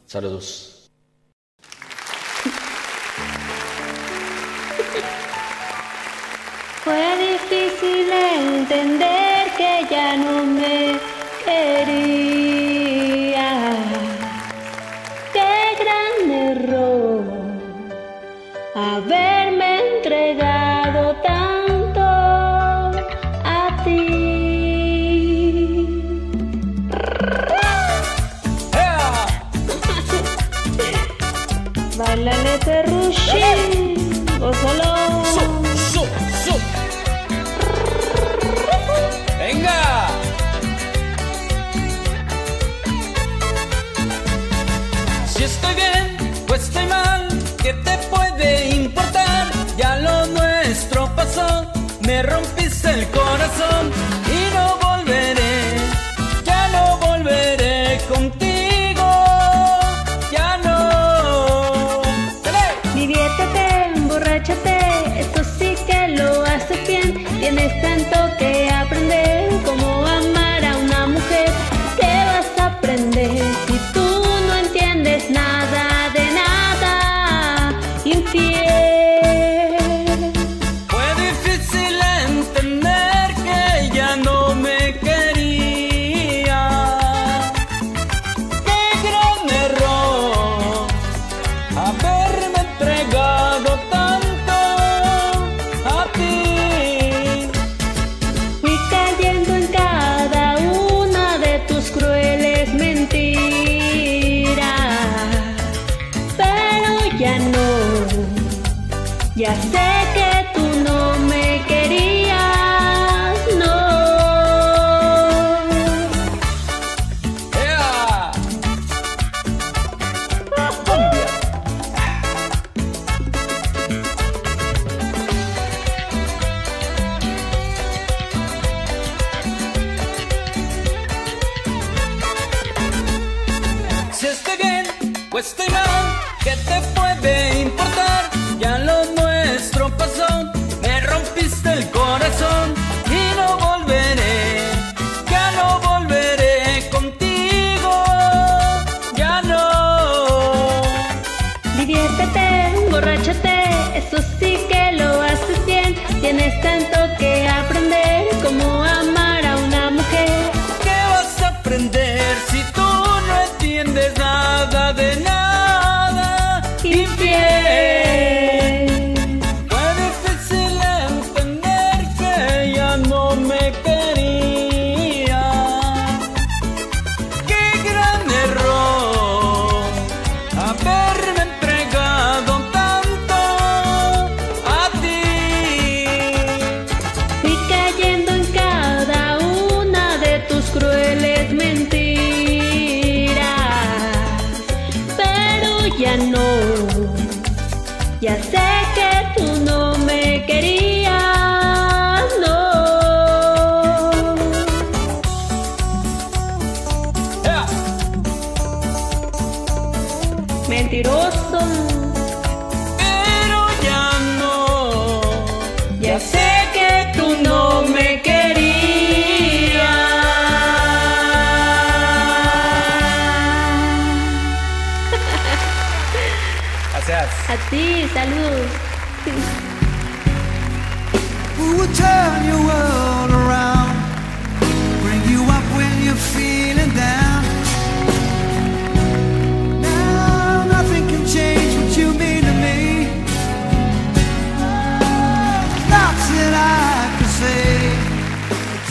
Saludos. 0.09 0.91
Fue 6.83 7.17
difícil 7.19 8.11
entender 8.11 9.51
que 9.59 9.87
ya 9.91 10.17
no 10.17 10.47
me 10.47 10.99
quería. 11.45 12.08
Corazón 53.59 53.98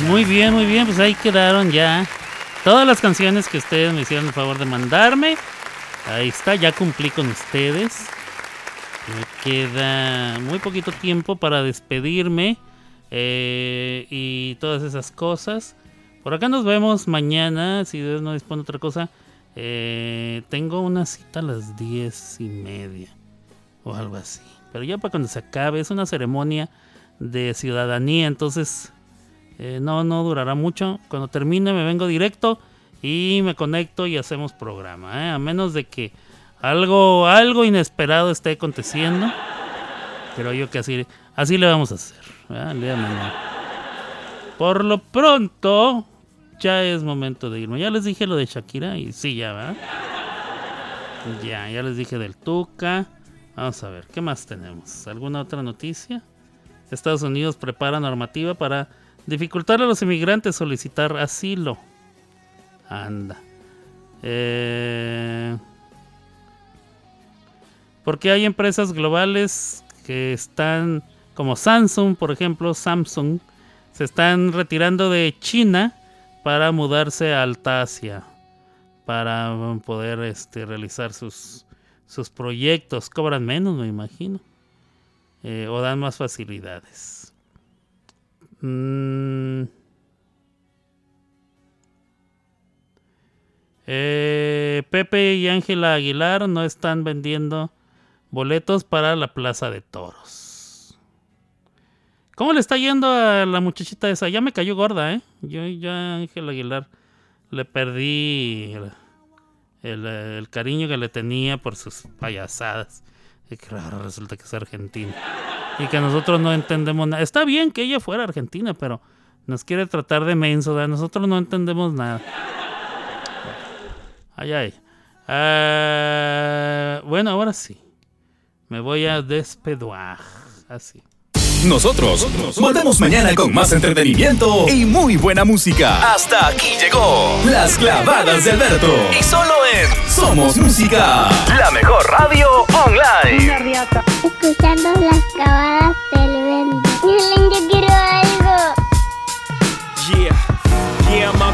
Muy 0.08 0.24
bien, 0.24 0.54
muy 0.54 0.66
bien, 0.66 0.86
pues 0.86 1.00
ahí 1.00 1.16
quedaron 1.16 1.70
ya 1.70 2.08
todas 2.64 2.88
las 2.88 3.02
canciones 3.02 3.50
que 3.50 3.58
ustedes 3.58 3.94
me 3.94 4.02
hicieron 4.02 4.28
el 4.28 4.34
favor 4.34 4.58
de 4.58 4.64
mandarme. 4.64 5.36
Ahí 6.08 6.30
está, 6.30 6.56
ya 6.56 6.72
cumplí 6.72 7.10
con 7.10 7.28
ustedes. 7.28 8.08
Me 9.10 9.26
queda 9.44 10.40
muy 10.40 10.60
poquito 10.60 10.94
tiempo 10.94 11.36
para 11.36 11.62
despedirme 11.62 12.58
eh, 13.12 14.08
y 14.10 14.56
todas 14.62 14.82
esas 14.82 15.12
cosas. 15.12 15.76
Por 16.24 16.34
acá 16.34 16.48
nos 16.48 16.64
vemos 16.64 17.10
mañana, 17.10 17.84
si 17.84 18.00
Dios 18.00 18.22
no 18.22 18.32
dispone 18.32 18.62
otra 18.62 18.80
cosa. 18.80 19.10
Eh, 19.58 20.42
tengo 20.48 20.80
una 20.80 21.06
cita 21.06 21.42
a 21.42 21.44
las 21.44 21.76
diez 21.76 22.38
y 22.40 22.46
media 22.46 23.10
o 23.84 23.94
algo 23.94 24.16
así. 24.16 24.42
Pero 24.72 24.86
ya 24.86 24.98
para 24.98 25.12
cuando 25.12 25.28
se 25.28 25.40
acabe, 25.40 25.82
es 25.82 25.92
una 25.92 26.06
ceremonia 26.06 26.70
de 27.20 27.54
ciudadanía, 27.54 28.28
entonces 28.28 28.94
eh, 29.60 29.80
no, 29.82 30.04
no 30.04 30.24
durará 30.24 30.56
mucho. 30.56 31.00
Cuando 31.08 31.28
termine 31.28 31.74
me 31.74 31.84
vengo 31.84 32.08
directo 32.08 32.60
y 33.02 33.42
me 33.44 33.56
conecto 33.56 34.08
y 34.08 34.18
hacemos 34.18 34.54
programa. 34.54 35.26
¿eh? 35.26 35.30
A 35.32 35.40
menos 35.40 35.74
de 35.74 35.86
que 35.86 36.12
algo, 36.62 37.28
algo 37.28 37.66
inesperado 37.66 38.32
esté 38.32 38.52
aconteciendo. 38.52 39.32
Pero 40.36 40.54
yo 40.54 40.70
que 40.70 40.80
así, 40.80 41.06
así 41.36 41.58
le 41.58 41.66
vamos 41.66 41.92
a 41.92 41.96
hacer. 41.96 42.18
Por 44.58 44.84
lo 44.84 45.00
pronto, 45.00 46.06
ya 46.60 46.84
es 46.84 47.04
momento 47.04 47.50
de 47.50 47.60
irme. 47.60 47.80
Ya 47.80 47.90
les 47.90 48.04
dije 48.06 48.28
lo 48.28 48.36
de 48.36 48.46
Shakira 48.46 48.98
y 48.98 49.12
sí, 49.14 49.36
ya, 49.36 49.54
¿verdad? 49.54 49.76
Ya, 51.44 51.70
ya 51.70 51.84
les 51.84 51.98
dije 51.98 52.18
del 52.18 52.38
Tuca. 52.38 53.08
Vamos 53.56 53.84
a 53.84 53.90
ver, 53.90 54.06
¿qué 54.14 54.22
más 54.22 54.46
tenemos? 54.46 55.08
¿Alguna 55.08 55.42
otra 55.42 55.64
noticia? 55.64 56.24
Estados 56.92 57.24
Unidos 57.24 57.58
prepara 57.58 58.00
normativa 58.00 58.54
para 58.54 58.88
dificultar 59.28 59.82
a 59.82 59.86
los 59.86 60.02
inmigrantes 60.02 60.56
solicitar 60.56 61.16
asilo. 61.18 61.78
Anda. 62.90 63.38
Eh, 64.24 65.56
porque 68.04 68.32
hay 68.32 68.46
empresas 68.46 68.94
globales 68.94 69.84
que 70.06 70.34
están, 70.34 71.04
como 71.36 71.56
Samsung, 71.56 72.16
por 72.16 72.32
ejemplo, 72.32 72.74
Samsung, 72.74 73.40
se 73.92 74.06
están 74.06 74.54
retirando 74.54 75.10
de 75.10 75.36
China 75.40 75.94
para 76.44 76.72
mudarse 76.72 77.34
a 77.34 77.44
Alta 77.44 77.82
Asia, 77.82 78.24
para 79.06 79.54
poder 79.86 80.20
este, 80.20 80.66
realizar 80.66 81.12
sus, 81.12 81.66
sus 82.08 82.30
proyectos. 82.30 83.10
Cobran 83.10 83.46
menos, 83.46 83.76
me 83.78 83.88
imagino. 83.88 84.40
Eh, 85.44 85.68
o 85.70 85.82
dan 85.82 86.00
más 86.00 86.16
facilidades. 86.16 87.17
Mm. 88.62 89.64
Eh, 93.90 94.84
Pepe 94.90 95.36
y 95.36 95.48
Ángela 95.48 95.94
Aguilar 95.94 96.50
no 96.50 96.64
están 96.64 97.04
vendiendo 97.04 97.72
boletos 98.32 98.84
para 98.84 99.16
la 99.16 99.34
Plaza 99.34 99.70
de 99.70 99.82
Toros. 99.82 100.98
¿Cómo 102.36 102.54
le 102.54 102.60
está 102.60 102.78
yendo 102.78 103.08
a 103.08 103.46
la 103.46 103.62
muchachita 103.62 104.10
esa? 104.10 104.30
Ya 104.30 104.42
me 104.42 104.52
cayó 104.52 104.76
gorda, 104.76 105.14
¿eh? 105.14 105.22
Yo 105.42 105.66
ya, 105.66 106.18
Ángel 106.18 106.50
Aguilar, 106.50 106.88
le 107.50 107.66
perdí 107.66 108.76
el 109.82 110.48
cariño 110.50 110.88
que 110.88 110.98
le 110.98 111.10
tenía 111.10 111.58
por 111.58 111.76
sus 111.76 112.04
payasadas. 112.20 113.04
Y 113.50 113.58
ahora 113.74 114.00
resulta 114.00 114.36
que 114.36 114.44
es 114.44 114.54
argentina. 114.54 115.14
Y 115.80 115.88
que 115.88 116.00
nosotros 116.00 116.40
no 116.40 116.54
entendemos 116.54 117.08
nada. 117.08 117.24
Está 117.24 117.46
bien 117.46 117.72
que 117.72 117.84
ella 117.84 118.00
fuera 118.00 118.24
argentina, 118.24 118.74
pero 118.74 119.02
nos 119.46 119.64
quiere 119.64 119.86
tratar 119.86 120.26
de 120.26 120.36
menso. 120.36 120.88
Nosotros 120.88 121.28
no 121.28 121.38
entendemos 121.38 121.94
nada. 121.94 122.22
Ay, 124.36 124.54
ay. 124.54 124.74
Ah, 125.28 127.02
bueno, 127.06 127.30
ahora 127.32 127.54
sí. 127.54 127.82
Me 128.70 128.80
voy 128.80 129.06
a 129.06 129.22
despeduar. 129.22 130.20
Así. 130.68 131.02
Nosotros 131.68 132.26
volvemos 132.58 133.02
mañana 133.02 133.36
con 133.36 133.54
más 133.54 133.74
entretenimiento 133.74 134.70
y 134.70 134.86
muy 134.86 135.18
buena 135.18 135.44
música. 135.44 136.14
Hasta 136.14 136.48
aquí 136.48 136.78
llegó 136.80 137.38
Las 137.44 137.78
Clavadas 137.78 138.46
de 138.46 138.52
Alberto. 138.52 138.88
Y 139.20 139.22
solo 139.22 139.54
en 139.74 140.10
Somos 140.10 140.56
Música, 140.56 141.28
la 141.60 141.70
mejor 141.72 142.10
radio 142.10 142.48
online. 142.86 143.84
Escuchando 144.24 144.94
las 145.02 145.22
clavadas 145.36 145.94
del 146.14 146.44
vento. 146.46 146.90
Yo 147.04 147.68
quiero 147.68 147.94
algo. 147.94 148.47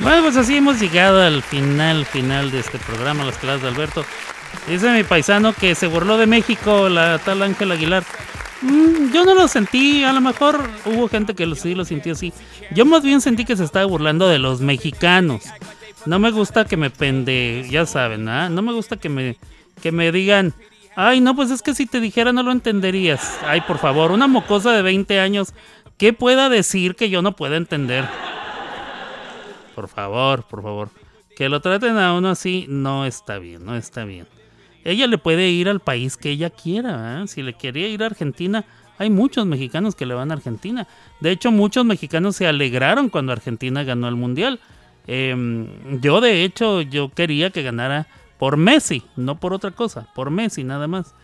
Bueno, 0.00 0.22
pues 0.22 0.36
así 0.36 0.56
hemos 0.56 0.78
llegado 0.78 1.20
al 1.20 1.42
final, 1.42 2.04
final 2.06 2.50
de 2.52 2.60
este 2.60 2.78
programa, 2.78 3.24
Las 3.24 3.38
Claves 3.38 3.62
de 3.62 3.68
Alberto. 3.68 4.04
Dice 4.68 4.90
mi 4.92 5.02
paisano 5.02 5.52
que 5.52 5.74
se 5.74 5.88
burló 5.88 6.16
de 6.16 6.26
México, 6.26 6.88
la 6.88 7.18
tal 7.18 7.42
Ángel 7.42 7.72
Aguilar. 7.72 8.04
Mm, 8.62 9.12
yo 9.12 9.24
no 9.24 9.34
lo 9.34 9.48
sentí, 9.48 10.04
a 10.04 10.12
lo 10.12 10.20
mejor 10.20 10.70
hubo 10.84 11.08
gente 11.08 11.34
que 11.34 11.44
lo, 11.44 11.56
sí 11.56 11.74
lo 11.74 11.84
sintió 11.84 12.12
así. 12.12 12.32
Yo 12.70 12.86
más 12.86 13.02
bien 13.02 13.20
sentí 13.20 13.44
que 13.44 13.56
se 13.56 13.64
estaba 13.64 13.84
burlando 13.86 14.28
de 14.28 14.38
los 14.38 14.60
mexicanos. 14.60 15.42
No 16.06 16.18
me 16.18 16.30
gusta 16.30 16.66
que 16.66 16.76
me 16.76 16.90
pende, 16.90 17.66
ya 17.68 17.84
saben, 17.84 18.28
¿ah? 18.28 18.48
No 18.48 18.62
me 18.62 18.72
gusta 18.72 18.96
que 18.96 19.08
me, 19.08 19.36
que 19.82 19.90
me 19.90 20.12
digan, 20.12 20.54
ay, 20.96 21.20
no, 21.20 21.34
pues 21.34 21.50
es 21.50 21.62
que 21.62 21.74
si 21.74 21.86
te 21.86 22.00
dijera 22.00 22.32
no 22.32 22.42
lo 22.42 22.52
entenderías. 22.52 23.38
Ay, 23.46 23.62
por 23.62 23.78
favor, 23.78 24.12
una 24.12 24.26
mocosa 24.26 24.72
de 24.72 24.82
20 24.82 25.20
años, 25.20 25.54
¿qué 26.00 26.14
pueda 26.14 26.48
decir 26.48 26.96
que 26.96 27.10
yo 27.10 27.20
no 27.20 27.36
pueda 27.36 27.58
entender? 27.58 28.08
Por 29.74 29.86
favor, 29.86 30.44
por 30.44 30.62
favor. 30.62 30.88
Que 31.36 31.50
lo 31.50 31.60
traten 31.60 31.98
a 31.98 32.14
uno 32.14 32.30
así 32.30 32.64
no 32.70 33.04
está 33.04 33.38
bien, 33.38 33.66
no 33.66 33.76
está 33.76 34.04
bien. 34.04 34.26
Ella 34.82 35.06
le 35.06 35.18
puede 35.18 35.50
ir 35.50 35.68
al 35.68 35.80
país 35.80 36.16
que 36.16 36.30
ella 36.30 36.48
quiera. 36.48 37.22
¿eh? 37.22 37.28
Si 37.28 37.42
le 37.42 37.52
quería 37.52 37.86
ir 37.86 38.02
a 38.02 38.06
Argentina, 38.06 38.64
hay 38.96 39.10
muchos 39.10 39.44
mexicanos 39.44 39.94
que 39.94 40.06
le 40.06 40.14
van 40.14 40.30
a 40.30 40.34
Argentina. 40.34 40.88
De 41.20 41.32
hecho, 41.32 41.50
muchos 41.50 41.84
mexicanos 41.84 42.34
se 42.34 42.46
alegraron 42.46 43.10
cuando 43.10 43.32
Argentina 43.32 43.84
ganó 43.84 44.08
el 44.08 44.16
Mundial. 44.16 44.58
Em, 45.06 46.00
yo, 46.00 46.22
de 46.22 46.44
hecho, 46.44 46.80
yo 46.80 47.10
quería 47.10 47.50
que 47.50 47.62
ganara 47.62 48.06
por 48.38 48.56
Messi, 48.56 49.02
no 49.16 49.38
por 49.38 49.52
otra 49.52 49.72
cosa, 49.72 50.08
por 50.14 50.30
Messi 50.30 50.64
nada 50.64 50.88
más. 50.88 51.14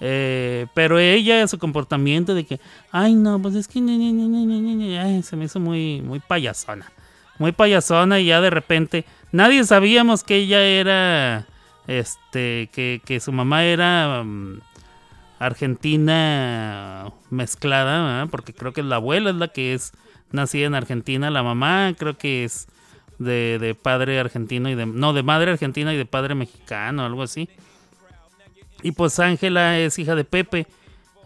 Eh, 0.00 0.66
pero 0.74 0.98
ella, 0.98 1.46
su 1.48 1.58
comportamiento 1.58 2.34
de 2.34 2.44
que, 2.44 2.60
ay 2.92 3.14
no, 3.14 3.40
pues 3.40 3.54
es 3.54 3.68
que 3.68 3.80
ñe, 3.80 3.96
ñe, 3.96 4.12
ñe, 4.12 4.28
ñe, 4.28 4.46
ñe, 4.46 4.74
ñe", 4.74 5.00
ay, 5.00 5.22
se 5.22 5.36
me 5.36 5.46
hizo 5.46 5.60
muy, 5.60 6.02
muy 6.02 6.20
payasona. 6.20 6.92
Muy 7.38 7.52
payasona 7.52 8.20
y 8.20 8.26
ya 8.26 8.40
de 8.40 8.50
repente 8.50 9.04
nadie 9.32 9.64
sabíamos 9.64 10.24
que 10.24 10.36
ella 10.36 10.62
era, 10.62 11.46
este, 11.86 12.68
que, 12.72 13.00
que 13.04 13.20
su 13.20 13.32
mamá 13.32 13.64
era 13.64 14.22
mm, 14.24 14.60
argentina 15.38 17.12
mezclada, 17.30 18.26
porque 18.26 18.52
creo 18.52 18.72
que 18.72 18.82
la 18.82 18.96
abuela 18.96 19.30
es 19.30 19.36
la 19.36 19.48
que 19.48 19.74
es 19.74 19.92
nacida 20.32 20.66
en 20.66 20.74
Argentina, 20.74 21.30
la 21.30 21.42
mamá 21.42 21.94
creo 21.96 22.16
que 22.18 22.44
es 22.44 22.68
de, 23.18 23.58
de 23.60 23.74
padre 23.74 24.18
argentino 24.18 24.68
y 24.68 24.74
de, 24.74 24.86
no, 24.86 25.12
de 25.12 25.22
madre 25.22 25.52
argentina 25.52 25.92
y 25.94 25.96
de 25.96 26.06
padre 26.06 26.34
mexicano, 26.34 27.04
algo 27.04 27.22
así. 27.22 27.48
Y 28.86 28.92
pues 28.92 29.18
Ángela 29.18 29.80
es 29.80 29.98
hija 29.98 30.14
de 30.14 30.22
Pepe. 30.22 30.68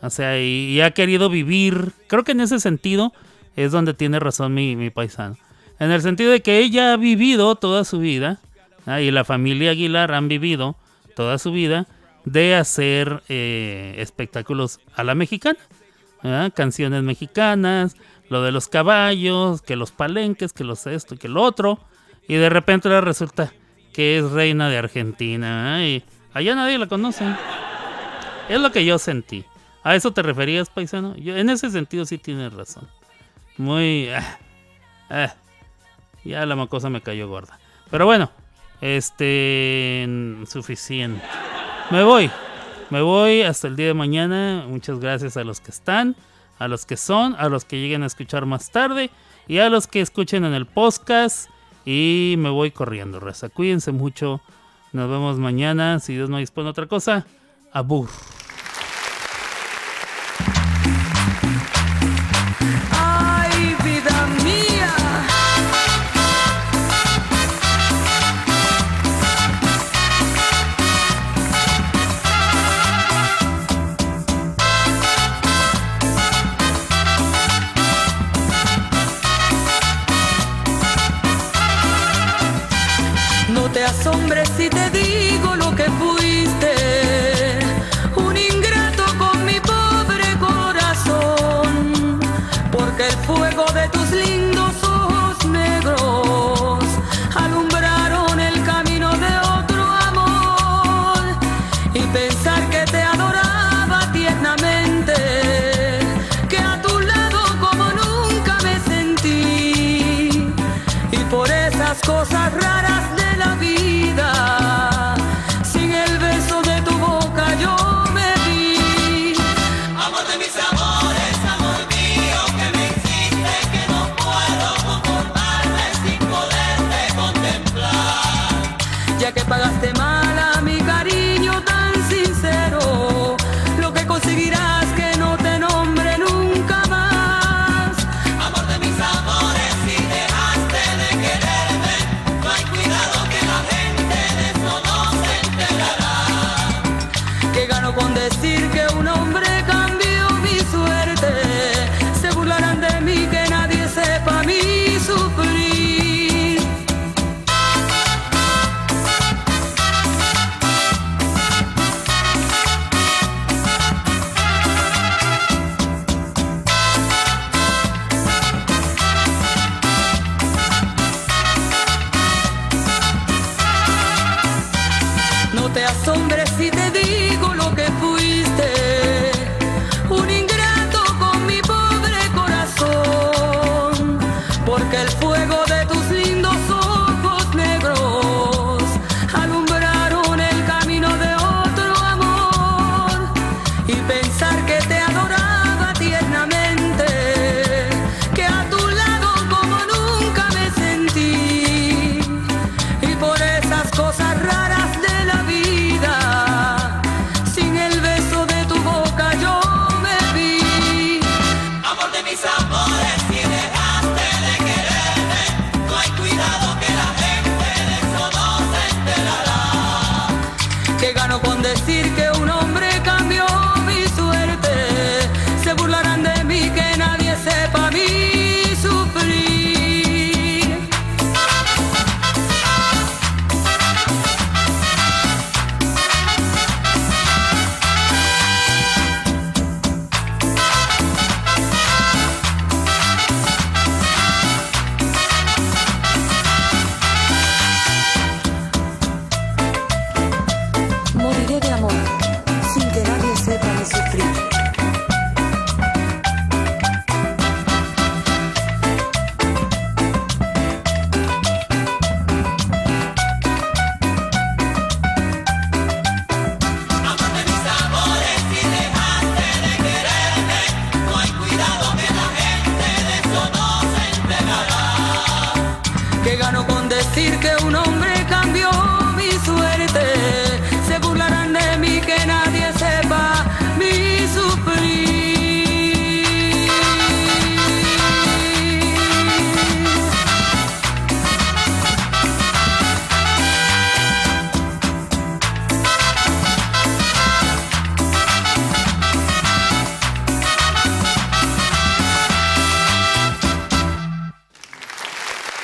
O 0.01 0.09
sea, 0.09 0.41
y, 0.41 0.81
ha 0.81 0.93
querido 0.93 1.29
vivir. 1.29 1.93
Creo 2.07 2.25
que 2.25 2.33
en 2.33 2.41
ese 2.41 2.59
sentido 2.59 3.13
es 3.55 3.71
donde 3.71 3.93
tiene 3.93 4.19
razón 4.19 4.55
mi, 4.55 4.89
paisano. 4.89 5.37
En 5.79 5.91
el 5.91 6.01
sentido 6.01 6.33
de 6.33 6.41
que 6.41 6.61
ella 6.61 6.95
ha 6.95 6.97
vivido 6.97 7.55
toda 7.57 7.85
su 7.85 7.99
vida. 7.99 8.41
¿ah? 8.87 9.03
Y 9.03 9.11
la 9.11 9.25
familia 9.25 9.73
Aguilar 9.73 10.15
han 10.15 10.29
vivido 10.29 10.77
toda 11.15 11.37
su 11.37 11.53
vida 11.53 11.87
de 12.25 12.55
hacer 12.55 13.23
eh, 13.29 13.97
espectáculos 13.99 14.81
a 14.95 15.05
la 15.05 15.15
mexicana. 15.15 15.59
¿ah? 16.23 16.49
Canciones 16.55 17.03
mexicanas, 17.03 17.95
lo 18.31 18.43
de 18.43 18.53
los 18.53 18.69
caballos, 18.69 19.61
que 19.61 19.77
los 19.77 19.91
palenques, 19.93 20.55
que 20.55 20.65
los 20.65 20.87
esto, 20.87 21.19
que 21.19 21.29
lo 21.29 21.43
otro. 21.43 21.79
Y 22.27 22.37
de 22.37 22.49
repente 22.49 22.89
resulta 23.03 23.53
que 23.93 24.17
es 24.17 24.31
reina 24.31 24.71
de 24.71 24.79
Argentina. 24.79 25.75
¿ah? 25.77 25.85
Y 25.85 26.03
allá 26.33 26.55
nadie 26.55 26.79
la 26.79 26.87
conoce. 26.87 27.25
Es 28.49 28.61
lo 28.61 28.73
que 28.73 28.85
yo 28.85 28.99
sentí. 28.99 29.45
¿A 29.83 29.95
eso 29.95 30.13
te 30.13 30.23
referías, 30.23 30.69
paisano? 30.69 31.17
Yo, 31.17 31.37
en 31.37 31.51
ese 31.51 31.71
sentido 31.71 32.05
sí 32.05 32.19
tienes 32.19 32.53
razón. 32.53 32.89
Muy... 33.57 34.09
ah, 34.11 34.39
ah, 35.09 35.35
ya 36.25 36.45
la 36.47 36.57
macosa 36.57 36.91
me 36.91 37.01
cayó 37.01 37.29
gorda. 37.29 37.59
Pero 37.91 38.07
bueno, 38.07 38.31
este... 38.81 40.09
Suficiente. 40.47 41.23
Me 41.91 42.03
voy. 42.03 42.31
Me 42.91 43.01
voy 43.01 43.43
hasta 43.43 43.69
el 43.69 43.77
día 43.77 43.87
de 43.87 43.95
mañana. 43.95 44.65
Muchas 44.67 44.99
gracias 44.99 45.37
a 45.37 45.45
los 45.45 45.61
que 45.61 45.71
están, 45.71 46.17
a 46.59 46.69
los 46.69 46.87
que 46.87 46.97
son, 46.97 47.37
a 47.39 47.49
los 47.49 47.65
que 47.65 47.81
lleguen 47.81 48.03
a 48.03 48.07
escuchar 48.07 48.47
más 48.47 48.71
tarde 48.71 49.11
y 49.47 49.59
a 49.59 49.71
los 49.71 49.87
que 49.87 50.01
escuchen 50.01 50.45
en 50.45 50.55
el 50.55 50.67
podcast. 50.67 51.49
Y 51.85 52.35
me 52.39 52.51
voy 52.51 52.71
corriendo, 52.71 53.21
raza. 53.21 53.49
Cuídense 53.49 53.93
mucho. 53.93 54.41
Nos 54.93 55.11
vemos 55.11 55.39
mañana. 55.39 56.01
Si 56.01 56.15
Dios 56.15 56.29
no 56.29 56.39
dispone 56.39 56.69
otra 56.69 56.87
cosa. 56.87 57.27
Abur. 57.73 58.09